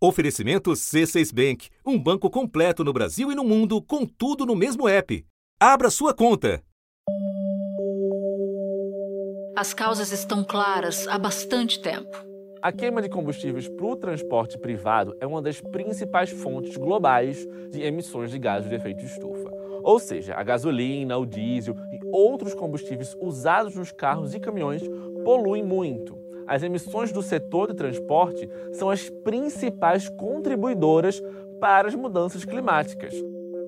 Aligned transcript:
Oferecimento 0.00 0.70
C6 0.70 1.34
Bank, 1.34 1.70
um 1.84 1.98
banco 1.98 2.30
completo 2.30 2.84
no 2.84 2.92
Brasil 2.92 3.32
e 3.32 3.34
no 3.34 3.42
mundo, 3.42 3.82
com 3.82 4.06
tudo 4.06 4.46
no 4.46 4.54
mesmo 4.54 4.88
app. 4.88 5.26
Abra 5.58 5.90
sua 5.90 6.14
conta. 6.14 6.62
As 9.56 9.74
causas 9.74 10.12
estão 10.12 10.44
claras 10.44 11.08
há 11.08 11.18
bastante 11.18 11.82
tempo. 11.82 12.16
A 12.62 12.70
queima 12.70 13.02
de 13.02 13.08
combustíveis 13.08 13.68
para 13.68 13.86
o 13.86 13.96
transporte 13.96 14.56
privado 14.56 15.16
é 15.20 15.26
uma 15.26 15.42
das 15.42 15.60
principais 15.60 16.30
fontes 16.30 16.76
globais 16.76 17.44
de 17.72 17.82
emissões 17.82 18.30
de 18.30 18.38
gases 18.38 18.68
de 18.68 18.76
efeito 18.76 19.04
estufa. 19.04 19.50
Ou 19.82 19.98
seja, 19.98 20.36
a 20.36 20.44
gasolina, 20.44 21.18
o 21.18 21.26
diesel 21.26 21.74
e 21.90 21.98
outros 22.12 22.54
combustíveis 22.54 23.16
usados 23.20 23.74
nos 23.74 23.90
carros 23.90 24.32
e 24.32 24.38
caminhões 24.38 24.82
poluem 25.24 25.64
muito 25.64 26.27
as 26.48 26.62
emissões 26.62 27.12
do 27.12 27.22
setor 27.22 27.68
de 27.68 27.74
transporte 27.74 28.48
são 28.72 28.88
as 28.88 29.10
principais 29.10 30.08
contribuidoras 30.08 31.22
para 31.60 31.88
as 31.88 31.94
mudanças 31.94 32.44
climáticas. 32.44 33.14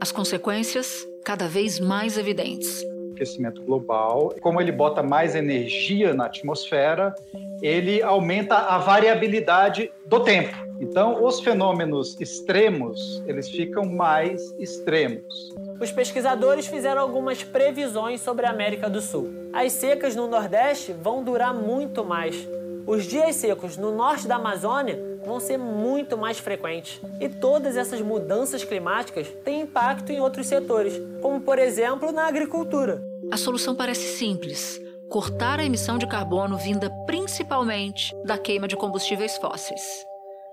As 0.01 0.11
consequências 0.11 1.07
cada 1.23 1.47
vez 1.47 1.79
mais 1.79 2.17
evidentes. 2.17 2.83
O 2.83 3.13
aquecimento 3.13 3.63
global, 3.63 4.35
como 4.41 4.63
ele 4.63 4.73
bota 4.73 5.03
mais 5.03 5.35
energia 5.35 6.15
na 6.15 6.25
atmosfera, 6.25 7.15
ele 7.61 8.03
aumenta 8.03 8.57
a 8.57 8.79
variabilidade 8.79 9.93
do 10.07 10.21
tempo. 10.21 10.57
Então, 10.81 11.23
os 11.23 11.41
fenômenos 11.41 12.19
extremos, 12.19 13.23
eles 13.27 13.51
ficam 13.51 13.85
mais 13.85 14.55
extremos. 14.59 15.55
Os 15.79 15.93
pesquisadores 15.93 16.67
fizeram 16.67 17.03
algumas 17.03 17.45
previsões 17.45 18.23
sobre 18.23 18.47
a 18.47 18.51
América 18.51 18.89
do 18.89 19.03
Sul. 19.03 19.29
As 19.53 19.73
secas 19.73 20.17
no 20.17 20.27
Nordeste 20.27 20.95
vão 20.95 21.23
durar 21.23 21.53
muito 21.53 22.03
mais. 22.03 22.49
Os 22.87 23.05
dias 23.05 23.37
secos 23.37 23.77
no 23.77 23.95
norte 23.95 24.27
da 24.27 24.37
Amazônia 24.37 24.99
vão 25.25 25.39
ser 25.39 25.59
muito 25.59 26.17
mais 26.17 26.39
frequentes. 26.39 27.01
E 27.21 27.29
todas 27.29 27.77
essas 27.77 28.01
mudanças 28.01 28.65
climáticas 28.65 29.29
têm 29.45 29.63
impacto 29.63 30.11
em 30.11 30.21
outros 30.21 30.47
setores, 30.47 31.01
como 31.21 31.41
por 31.41 31.59
exemplo 31.59 32.13
na 32.13 32.27
agricultura. 32.27 33.03
A 33.31 33.37
solução 33.37 33.75
parece 33.75 34.17
simples: 34.17 34.81
cortar 35.09 35.61
a 35.61 35.65
emissão 35.65 35.99
de 35.99 36.07
carbono 36.07 36.57
vinda 36.57 36.91
principalmente 37.07 38.15
da 38.25 38.39
queima 38.39 38.67
de 38.67 38.77
combustíveis 38.77 39.37
fósseis. 39.37 39.83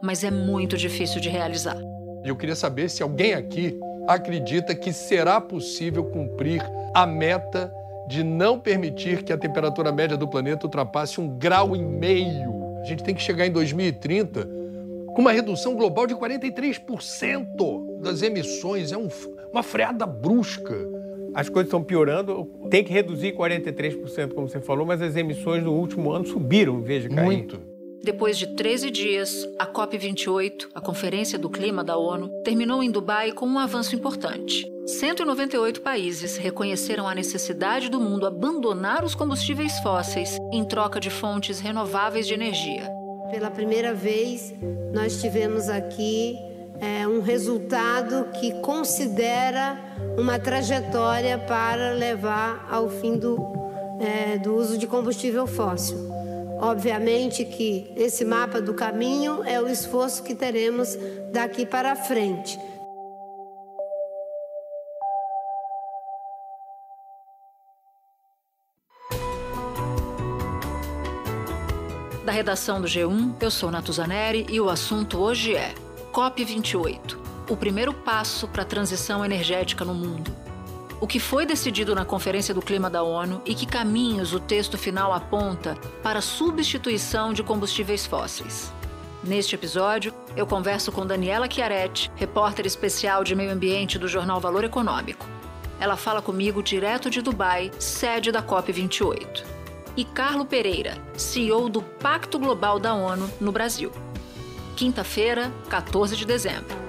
Mas 0.02 0.24
é 0.24 0.30
muito 0.30 0.78
difícil 0.78 1.20
de 1.20 1.30
realizar. 1.30 1.78
Eu 2.24 2.36
queria 2.36 2.56
saber 2.56 2.90
se 2.90 3.02
alguém 3.02 3.34
aqui 3.34 3.80
acredita 4.08 4.76
que 4.76 4.94
será 4.94 5.42
possível 5.42 6.06
cumprir 6.06 6.62
a 6.94 7.06
meta 7.06 7.74
de 8.08 8.24
não 8.24 8.60
permitir 8.60 9.24
que 9.24 9.34
a 9.34 9.38
temperatura 9.38 9.92
média 9.92 10.16
do 10.16 10.28
planeta 10.28 10.66
ultrapasse 10.66 11.20
um 11.20 11.28
grau 11.38 11.76
e 11.76 11.82
meio. 11.84 12.56
A 12.82 12.86
gente 12.86 13.04
tem 13.04 13.14
que 13.14 13.22
chegar 13.22 13.46
em 13.46 13.52
2030 13.52 14.48
com 15.14 15.22
uma 15.22 15.32
redução 15.32 15.76
global 15.76 16.08
de 16.08 16.16
43% 16.16 18.02
das 18.02 18.22
emissões. 18.22 18.92
É 18.92 18.98
um, 18.98 19.10
uma 19.52 19.64
freada 19.64 20.06
brusca. 20.06 20.76
As 21.34 21.50
coisas 21.50 21.68
estão 21.68 21.84
piorando, 21.84 22.46
tem 22.70 22.84
que 22.84 22.92
reduzir 22.92 23.36
43%, 23.36 24.34
como 24.34 24.48
você 24.48 24.60
falou, 24.60 24.86
mas 24.86 25.02
as 25.02 25.16
emissões 25.16 25.64
no 25.64 25.74
último 25.74 26.12
ano 26.12 26.26
subiram 26.26 26.80
em 26.80 26.84
vez 26.84 27.04
de 27.04 27.10
cair. 27.10 27.26
Muito. 27.26 27.77
Depois 28.04 28.38
de 28.38 28.56
13 28.56 28.90
dias, 28.92 29.48
a 29.60 29.66
COP28, 29.66 30.68
a 30.74 30.80
Conferência 30.80 31.38
do 31.38 31.50
Clima 31.50 31.84
da 31.84 31.98
ONU, 31.98 32.30
terminou 32.44 32.82
em 32.82 32.92
Dubai 32.92 33.32
com 33.32 33.46
um 33.46 33.60
avanço 33.60 33.96
importante. 33.96 34.72
198 34.86 35.82
países 35.82 36.38
reconheceram 36.38 37.08
a 37.08 37.16
necessidade 37.16 37.90
do 37.90 38.00
mundo 38.00 38.26
abandonar 38.26 39.04
os 39.04 39.14
combustíveis 39.14 39.78
fósseis 39.80 40.38
em 40.54 40.64
troca 40.64 41.00
de 41.00 41.10
fontes 41.10 41.60
renováveis 41.60 42.26
de 42.26 42.34
energia. 42.34 42.90
Pela 43.30 43.52
primeira 43.52 43.94
vez, 43.94 44.54
nós 44.94 45.20
tivemos 45.20 45.68
aqui 45.68 46.38
é, 46.80 47.06
um 47.08 47.22
resultado 47.22 48.30
que 48.40 48.54
considera 48.62 49.78
uma 50.18 50.40
trajetória 50.40 51.38
para 51.38 51.92
levar 51.92 52.66
ao 52.72 52.90
fim 52.90 53.18
do, 53.18 53.38
é, 54.00 54.38
do 54.38 54.56
uso 54.56 54.78
de 54.78 54.88
combustível 54.88 55.46
fóssil. 55.46 56.17
Obviamente 56.60 57.46
que 57.46 57.92
esse 57.96 58.26
mapa 58.26 58.60
do 58.62 58.74
caminho 58.74 59.44
é 59.44 59.62
o 59.62 59.68
esforço 59.68 60.24
que 60.24 60.36
teremos 60.36 60.98
daqui 61.32 61.66
para 61.66 61.96
frente. 61.96 62.60
Da 72.26 72.32
redação 72.32 72.82
do 72.82 72.88
G1, 72.88 73.36
eu 73.40 73.50
sou 73.50 73.72
Natuzaneri 73.72 74.46
e 74.50 74.60
o 74.60 74.70
assunto 74.70 75.18
hoje 75.18 75.56
é 75.56 75.74
COP28 76.12 77.28
o 77.50 77.56
primeiro 77.56 77.94
passo 77.94 78.48
para 78.48 78.64
a 78.64 78.66
transição 78.66 79.24
energética 79.24 79.86
no 79.86 79.94
mundo. 79.94 80.47
O 81.00 81.06
que 81.06 81.20
foi 81.20 81.46
decidido 81.46 81.94
na 81.94 82.04
Conferência 82.04 82.54
do 82.54 82.62
Clima 82.62 82.90
da 82.90 83.04
ONU 83.04 83.42
e 83.46 83.54
que 83.54 83.68
caminhos 83.68 84.34
o 84.34 84.40
texto 84.40 84.78
final 84.78 85.14
aponta 85.14 85.78
para 86.02 86.20
a 86.20 86.24
substituição 86.24 87.34
de 87.34 87.44
combustíveis 87.44 88.06
fósseis. 88.06 88.74
Neste 89.24 89.54
episódio, 89.54 90.12
eu 90.36 90.48
converso 90.48 90.92
com 90.92 91.06
Daniela 91.06 91.50
Chiaretti, 91.50 92.12
repórter 92.16 92.66
especial 92.66 93.24
de 93.24 93.36
meio 93.36 93.52
ambiente 93.52 94.00
do 94.00 94.08
jornal 94.08 94.40
Valor 94.40 94.64
Econômico. 94.64 95.26
Ela 95.80 95.96
fala 95.96 96.22
comigo 96.22 96.64
direto 96.64 97.12
de 97.12 97.22
Dubai, 97.22 97.72
sede 97.78 98.32
da 98.32 98.42
COP28 98.42 99.44
e 99.96 100.04
Carlo 100.04 100.46
Pereira, 100.46 100.98
CEO 101.16 101.70
do 101.70 101.82
Pacto 101.82 102.40
Global 102.40 102.80
da 102.80 102.94
ONU 102.94 103.30
no 103.40 103.52
Brasil. 103.52 103.92
Quinta-feira, 104.76 105.52
14 105.70 106.16
de 106.16 106.26
dezembro. 106.26 106.87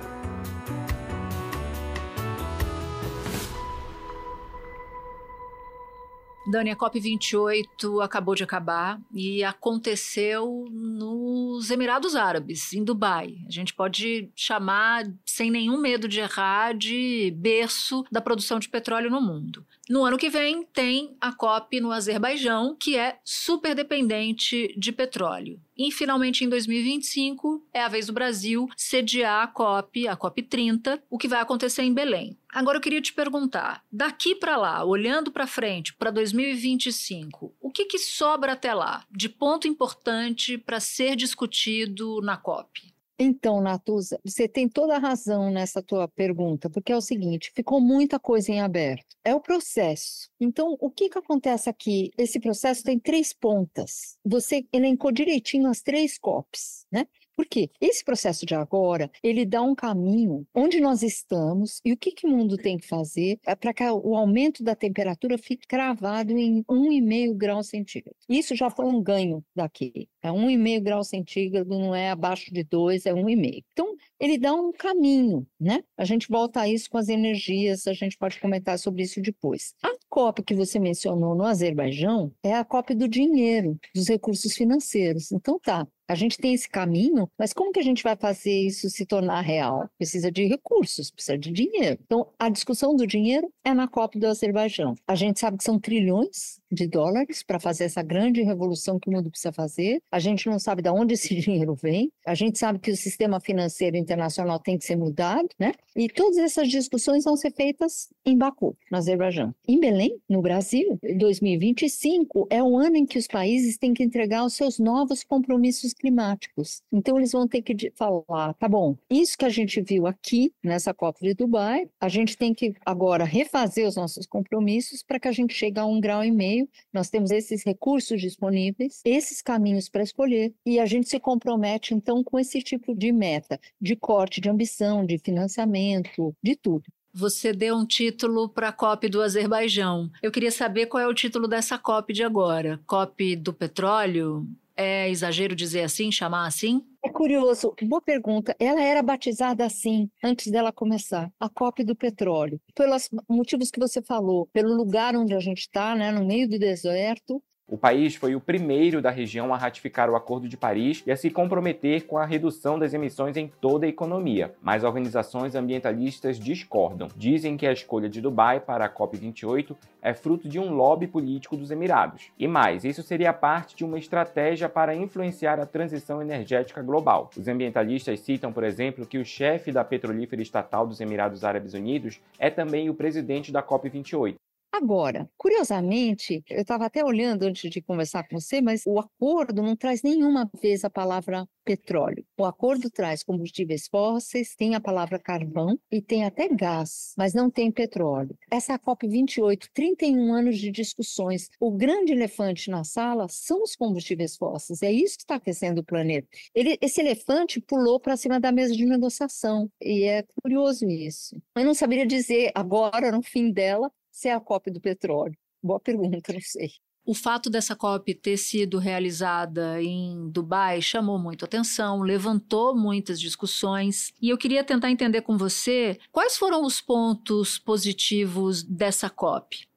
Dani, 6.48 6.70
a 6.70 6.76
COP28 6.76 8.02
acabou 8.02 8.34
de 8.34 8.42
acabar 8.42 8.98
e 9.12 9.44
aconteceu 9.44 10.64
nos 10.70 11.70
Emirados 11.70 12.16
Árabes, 12.16 12.72
em 12.72 12.82
Dubai. 12.82 13.36
A 13.46 13.50
gente 13.50 13.74
pode 13.74 14.30
chamar, 14.34 15.04
sem 15.26 15.50
nenhum 15.50 15.78
medo 15.78 16.08
de 16.08 16.20
errar, 16.20 16.74
de 16.74 17.34
berço 17.36 18.02
da 18.10 18.20
produção 18.20 18.58
de 18.58 18.68
petróleo 18.68 19.10
no 19.10 19.20
mundo. 19.20 19.64
No 19.88 20.04
ano 20.04 20.18
que 20.18 20.28
vem, 20.28 20.64
tem 20.64 21.16
a 21.18 21.32
COP 21.32 21.80
no 21.80 21.92
Azerbaijão, 21.92 22.76
que 22.78 22.94
é 22.94 23.18
super 23.24 23.74
dependente 23.74 24.74
de 24.76 24.92
petróleo. 24.92 25.58
E, 25.74 25.90
finalmente, 25.90 26.44
em 26.44 26.48
2025, 26.48 27.66
é 27.72 27.80
a 27.80 27.88
vez 27.88 28.06
do 28.06 28.12
Brasil 28.12 28.68
sediar 28.76 29.44
a 29.44 29.46
COP, 29.46 30.06
a 30.06 30.14
COP 30.14 30.42
30, 30.42 31.02
o 31.08 31.16
que 31.16 31.26
vai 31.26 31.40
acontecer 31.40 31.82
em 31.82 31.94
Belém. 31.94 32.36
Agora 32.52 32.76
eu 32.76 32.82
queria 32.82 33.00
te 33.00 33.14
perguntar, 33.14 33.82
daqui 33.90 34.34
para 34.34 34.56
lá, 34.58 34.84
olhando 34.84 35.30
para 35.30 35.46
frente, 35.46 35.94
para 35.94 36.10
2025, 36.10 37.54
o 37.60 37.70
que, 37.70 37.86
que 37.86 37.98
sobra 37.98 38.52
até 38.52 38.74
lá 38.74 39.06
de 39.10 39.28
ponto 39.28 39.68
importante 39.68 40.58
para 40.58 40.80
ser 40.80 41.16
discutido 41.16 42.20
na 42.20 42.36
COP? 42.36 42.97
Então, 43.20 43.60
Natuza, 43.60 44.20
você 44.24 44.46
tem 44.46 44.68
toda 44.68 44.94
a 44.94 44.98
razão 44.98 45.50
nessa 45.50 45.82
tua 45.82 46.06
pergunta, 46.06 46.70
porque 46.70 46.92
é 46.92 46.96
o 46.96 47.00
seguinte, 47.00 47.50
ficou 47.52 47.80
muita 47.80 48.18
coisa 48.18 48.52
em 48.52 48.60
aberto. 48.60 49.16
É 49.24 49.34
o 49.34 49.40
processo. 49.40 50.30
Então, 50.38 50.76
o 50.80 50.88
que, 50.88 51.08
que 51.08 51.18
acontece 51.18 51.68
aqui? 51.68 52.12
Esse 52.16 52.38
processo 52.38 52.84
tem 52.84 52.96
três 52.96 53.32
pontas. 53.32 54.16
Você 54.24 54.64
elencou 54.72 55.10
direitinho 55.10 55.68
as 55.68 55.82
três 55.82 56.16
COPs, 56.16 56.86
né? 56.92 57.08
Porque 57.38 57.70
esse 57.80 58.04
processo 58.04 58.44
de 58.44 58.56
agora, 58.56 59.08
ele 59.22 59.46
dá 59.46 59.62
um 59.62 59.72
caminho 59.72 60.44
onde 60.52 60.80
nós 60.80 61.04
estamos 61.04 61.80
e 61.84 61.92
o 61.92 61.96
que, 61.96 62.10
que 62.10 62.26
o 62.26 62.30
mundo 62.30 62.56
tem 62.56 62.76
que 62.76 62.88
fazer 62.88 63.38
para 63.60 63.72
que 63.72 63.84
o 63.84 64.16
aumento 64.16 64.64
da 64.64 64.74
temperatura 64.74 65.38
fique 65.38 65.64
cravado 65.64 66.36
em 66.36 66.64
1,5 66.64 67.36
grau 67.36 67.62
centígrado. 67.62 68.16
Isso 68.28 68.56
já 68.56 68.68
foi 68.68 68.86
um 68.86 69.00
ganho 69.00 69.44
daqui. 69.54 70.08
É 70.20 70.30
1,5 70.30 70.80
grau 70.80 71.04
centígrado, 71.04 71.70
não 71.70 71.94
é 71.94 72.10
abaixo 72.10 72.52
de 72.52 72.64
2, 72.64 73.06
é 73.06 73.14
1,5. 73.14 73.64
Então, 73.72 73.94
ele 74.18 74.36
dá 74.36 74.52
um 74.52 74.72
caminho, 74.72 75.46
né? 75.60 75.84
A 75.96 76.04
gente 76.04 76.26
volta 76.28 76.62
a 76.62 76.68
isso 76.68 76.90
com 76.90 76.98
as 76.98 77.08
energias, 77.08 77.86
a 77.86 77.92
gente 77.92 78.18
pode 78.18 78.40
comentar 78.40 78.76
sobre 78.80 79.04
isso 79.04 79.22
depois. 79.22 79.74
A 79.80 79.96
COP 80.08 80.42
que 80.42 80.56
você 80.56 80.80
mencionou 80.80 81.36
no 81.36 81.44
Azerbaijão 81.44 82.32
é 82.42 82.52
a 82.52 82.64
COP 82.64 82.96
do 82.96 83.06
dinheiro, 83.06 83.78
dos 83.94 84.08
recursos 84.08 84.56
financeiros. 84.56 85.30
Então, 85.30 85.56
tá, 85.60 85.86
a 86.08 86.14
gente 86.14 86.38
tem 86.38 86.54
esse 86.54 86.68
caminho, 86.68 87.30
mas 87.38 87.52
como 87.52 87.70
que 87.70 87.78
a 87.78 87.82
gente 87.82 88.02
vai 88.02 88.16
fazer 88.16 88.52
isso 88.52 88.88
se 88.88 89.04
tornar 89.04 89.42
real? 89.42 89.88
Precisa 89.98 90.32
de 90.32 90.46
recursos, 90.46 91.10
precisa 91.10 91.36
de 91.36 91.52
dinheiro. 91.52 91.98
Então, 92.04 92.26
a 92.38 92.48
discussão 92.48 92.96
do 92.96 93.06
dinheiro 93.06 93.52
é 93.62 93.74
na 93.74 93.86
COP 93.86 94.18
do 94.18 94.26
Azerbaijão. 94.26 94.94
A 95.06 95.14
gente 95.14 95.38
sabe 95.38 95.58
que 95.58 95.64
são 95.64 95.78
trilhões 95.78 96.58
de 96.70 96.86
dólares 96.86 97.42
para 97.42 97.58
fazer 97.58 97.84
essa 97.84 98.02
grande 98.02 98.42
revolução 98.42 98.98
que 98.98 99.08
o 99.08 99.12
mundo 99.12 99.30
precisa 99.30 99.52
fazer. 99.52 100.00
A 100.10 100.18
gente 100.18 100.48
não 100.48 100.58
sabe 100.58 100.82
de 100.82 100.90
onde 100.90 101.14
esse 101.18 101.34
dinheiro 101.34 101.74
vem. 101.74 102.12
A 102.26 102.34
gente 102.34 102.58
sabe 102.58 102.78
que 102.78 102.90
o 102.90 102.96
sistema 102.96 103.40
financeiro 103.40 103.96
internacional 103.96 104.58
tem 104.58 104.78
que 104.78 104.84
ser 104.84 104.96
mudado, 104.96 105.48
né? 105.58 105.72
E 105.96 106.08
todas 106.08 106.38
essas 106.38 106.68
discussões 106.68 107.24
vão 107.24 107.36
ser 107.36 107.52
feitas 107.52 108.08
em 108.24 108.36
Baku, 108.36 108.76
no 108.90 108.98
Azerbaijão. 108.98 109.54
Em 109.66 109.80
Belém, 109.80 110.20
no 110.28 110.40
Brasil, 110.40 110.98
2025 111.02 112.46
é 112.50 112.62
o 112.62 112.76
ano 112.76 112.96
em 112.96 113.06
que 113.06 113.18
os 113.18 113.26
países 113.26 113.76
têm 113.76 113.94
que 113.94 114.02
entregar 114.02 114.44
os 114.44 114.54
seus 114.54 114.78
novos 114.78 115.24
compromissos 115.24 115.92
climáticos. 115.92 116.82
Então 116.92 117.16
eles 117.16 117.32
vão 117.32 117.48
ter 117.48 117.62
que 117.62 117.92
falar, 117.96 118.54
tá 118.54 118.68
bom, 118.68 118.96
isso 119.10 119.36
que 119.36 119.44
a 119.44 119.48
gente 119.48 119.80
viu 119.80 120.06
aqui 120.06 120.52
nessa 120.62 120.94
COP 120.94 121.20
de 121.20 121.34
Dubai, 121.34 121.88
a 122.00 122.08
gente 122.08 122.36
tem 122.36 122.54
que 122.54 122.74
agora 122.84 123.24
refazer 123.24 123.86
os 123.86 123.96
nossos 123.96 124.26
compromissos 124.26 125.02
para 125.02 125.18
que 125.18 125.28
a 125.28 125.32
gente 125.32 125.54
chegue 125.54 125.78
a 125.78 125.84
um 125.84 126.00
grau 126.00 126.24
e 126.24 126.30
meio. 126.30 126.57
Nós 126.92 127.10
temos 127.10 127.30
esses 127.30 127.62
recursos 127.62 128.20
disponíveis, 128.20 129.02
esses 129.04 129.42
caminhos 129.42 129.88
para 129.88 130.02
escolher 130.02 130.54
e 130.64 130.80
a 130.80 130.86
gente 130.86 131.08
se 131.08 131.20
compromete 131.20 131.94
então 131.94 132.24
com 132.24 132.38
esse 132.38 132.62
tipo 132.62 132.94
de 132.94 133.12
meta, 133.12 133.60
de 133.80 133.94
corte 133.94 134.40
de 134.40 134.48
ambição, 134.48 135.04
de 135.04 135.18
financiamento, 135.18 136.34
de 136.42 136.56
tudo. 136.56 136.84
Você 137.12 137.52
deu 137.52 137.74
um 137.74 137.86
título 137.86 138.48
para 138.48 138.68
a 138.68 138.72
COP 138.72 139.08
do 139.08 139.22
Azerbaijão. 139.22 140.10
Eu 140.22 140.30
queria 140.30 140.52
saber 140.52 140.86
qual 140.86 141.02
é 141.02 141.06
o 141.06 141.14
título 141.14 141.48
dessa 141.48 141.78
COP 141.78 142.12
de 142.12 142.22
agora. 142.22 142.80
COP 142.86 143.34
do 143.36 143.52
petróleo? 143.52 144.46
É 144.80 145.10
exagero 145.10 145.56
dizer 145.56 145.82
assim, 145.82 146.12
chamar 146.12 146.46
assim? 146.46 146.80
É 147.04 147.08
curioso, 147.08 147.74
boa 147.82 148.00
pergunta. 148.00 148.54
Ela 148.60 148.80
era 148.80 149.02
batizada 149.02 149.66
assim 149.66 150.08
antes 150.22 150.52
dela 150.52 150.70
começar, 150.72 151.32
a 151.40 151.48
COP 151.48 151.82
do 151.82 151.96
petróleo, 151.96 152.60
pelos 152.76 153.10
motivos 153.28 153.72
que 153.72 153.80
você 153.80 154.00
falou, 154.00 154.48
pelo 154.52 154.72
lugar 154.72 155.16
onde 155.16 155.34
a 155.34 155.40
gente 155.40 155.62
está, 155.62 155.96
né, 155.96 156.12
no 156.12 156.24
meio 156.24 156.48
do 156.48 156.60
deserto, 156.60 157.42
o 157.68 157.76
país 157.76 158.16
foi 158.16 158.34
o 158.34 158.40
primeiro 158.40 159.02
da 159.02 159.10
região 159.10 159.52
a 159.52 159.58
ratificar 159.58 160.08
o 160.08 160.16
Acordo 160.16 160.48
de 160.48 160.56
Paris 160.56 161.02
e 161.06 161.12
a 161.12 161.16
se 161.16 161.28
comprometer 161.28 162.06
com 162.06 162.16
a 162.16 162.24
redução 162.24 162.78
das 162.78 162.94
emissões 162.94 163.36
em 163.36 163.52
toda 163.60 163.84
a 163.84 163.88
economia. 163.88 164.54
Mas 164.62 164.84
organizações 164.84 165.54
ambientalistas 165.54 166.38
discordam. 166.38 167.08
Dizem 167.14 167.58
que 167.58 167.66
a 167.66 167.72
escolha 167.72 168.08
de 168.08 168.22
Dubai 168.22 168.58
para 168.58 168.86
a 168.86 168.88
COP28 168.88 169.76
é 170.00 170.14
fruto 170.14 170.48
de 170.48 170.58
um 170.58 170.72
lobby 170.72 171.06
político 171.06 171.58
dos 171.58 171.70
Emirados. 171.70 172.30
E 172.38 172.48
mais, 172.48 172.84
isso 172.84 173.02
seria 173.02 173.34
parte 173.34 173.76
de 173.76 173.84
uma 173.84 173.98
estratégia 173.98 174.66
para 174.66 174.94
influenciar 174.94 175.60
a 175.60 175.66
transição 175.66 176.22
energética 176.22 176.80
global. 176.80 177.28
Os 177.36 177.48
ambientalistas 177.48 178.20
citam, 178.20 178.50
por 178.50 178.64
exemplo, 178.64 179.04
que 179.04 179.18
o 179.18 179.24
chefe 179.26 179.70
da 179.70 179.84
petrolífera 179.84 180.40
estatal 180.40 180.86
dos 180.86 181.02
Emirados 181.02 181.44
Árabes 181.44 181.74
Unidos 181.74 182.18
é 182.38 182.48
também 182.48 182.88
o 182.88 182.94
presidente 182.94 183.52
da 183.52 183.62
COP28. 183.62 184.36
Agora, 184.70 185.28
curiosamente, 185.36 186.42
eu 186.48 186.60
estava 186.60 186.86
até 186.86 187.02
olhando 187.02 187.44
antes 187.44 187.70
de 187.70 187.80
conversar 187.82 188.28
com 188.28 188.38
você, 188.38 188.60
mas 188.60 188.82
o 188.86 188.98
acordo 188.98 189.62
não 189.62 189.74
traz 189.74 190.02
nenhuma 190.02 190.48
vez 190.60 190.84
a 190.84 190.90
palavra 190.90 191.48
petróleo. 191.64 192.24
O 192.38 192.44
acordo 192.44 192.90
traz 192.90 193.22
combustíveis 193.22 193.88
fósseis, 193.88 194.54
tem 194.54 194.74
a 194.74 194.80
palavra 194.80 195.18
carvão 195.18 195.78
e 195.90 196.00
tem 196.00 196.24
até 196.24 196.48
gás, 196.48 197.12
mas 197.16 197.34
não 197.34 197.50
tem 197.50 197.70
petróleo. 197.70 198.36
Essa 198.50 198.74
é 198.74 198.78
COP28, 198.78 199.68
31 199.74 200.32
anos 200.32 200.58
de 200.58 200.70
discussões. 200.70 201.50
O 201.60 201.70
grande 201.70 202.12
elefante 202.12 202.70
na 202.70 202.84
sala 202.84 203.26
são 203.28 203.62
os 203.62 203.76
combustíveis 203.76 204.36
fósseis. 204.36 204.82
É 204.82 204.90
isso 204.90 205.16
que 205.16 205.24
está 205.24 205.34
aquecendo 205.34 205.80
o 205.80 205.84
planeta. 205.84 206.28
Ele, 206.54 206.78
esse 206.80 207.00
elefante 207.00 207.60
pulou 207.60 208.00
para 208.00 208.16
cima 208.16 208.40
da 208.40 208.50
mesa 208.50 208.74
de 208.74 208.86
negociação 208.86 209.70
e 209.82 210.04
é 210.04 210.24
curioso 210.42 210.88
isso. 210.88 211.36
Eu 211.54 211.64
não 211.64 211.74
saberia 211.74 212.06
dizer 212.06 212.50
agora, 212.54 213.12
no 213.12 213.22
fim 213.22 213.50
dela, 213.50 213.90
se 214.18 214.28
é 214.28 214.34
a 214.34 214.40
COP 214.40 214.72
do 214.72 214.80
petróleo? 214.80 215.36
Boa 215.62 215.78
pergunta, 215.78 216.32
não 216.32 216.40
sei. 216.40 216.70
O 217.04 217.14
fato 217.14 217.48
dessa 217.48 217.76
COP 217.76 218.14
ter 218.14 218.36
sido 218.36 218.78
realizada 218.78 219.80
em 219.80 220.28
Dubai 220.28 220.82
chamou 220.82 221.18
muito 221.18 221.44
atenção, 221.44 222.02
levantou 222.02 222.76
muitas 222.76 223.20
discussões, 223.20 224.12
e 224.20 224.28
eu 224.28 224.36
queria 224.36 224.64
tentar 224.64 224.90
entender 224.90 225.22
com 225.22 225.38
você 225.38 225.96
quais 226.10 226.36
foram 226.36 226.64
os 226.64 226.80
pontos 226.80 227.58
positivos 227.58 228.64
dessa 228.64 229.08
COP. 229.08 229.68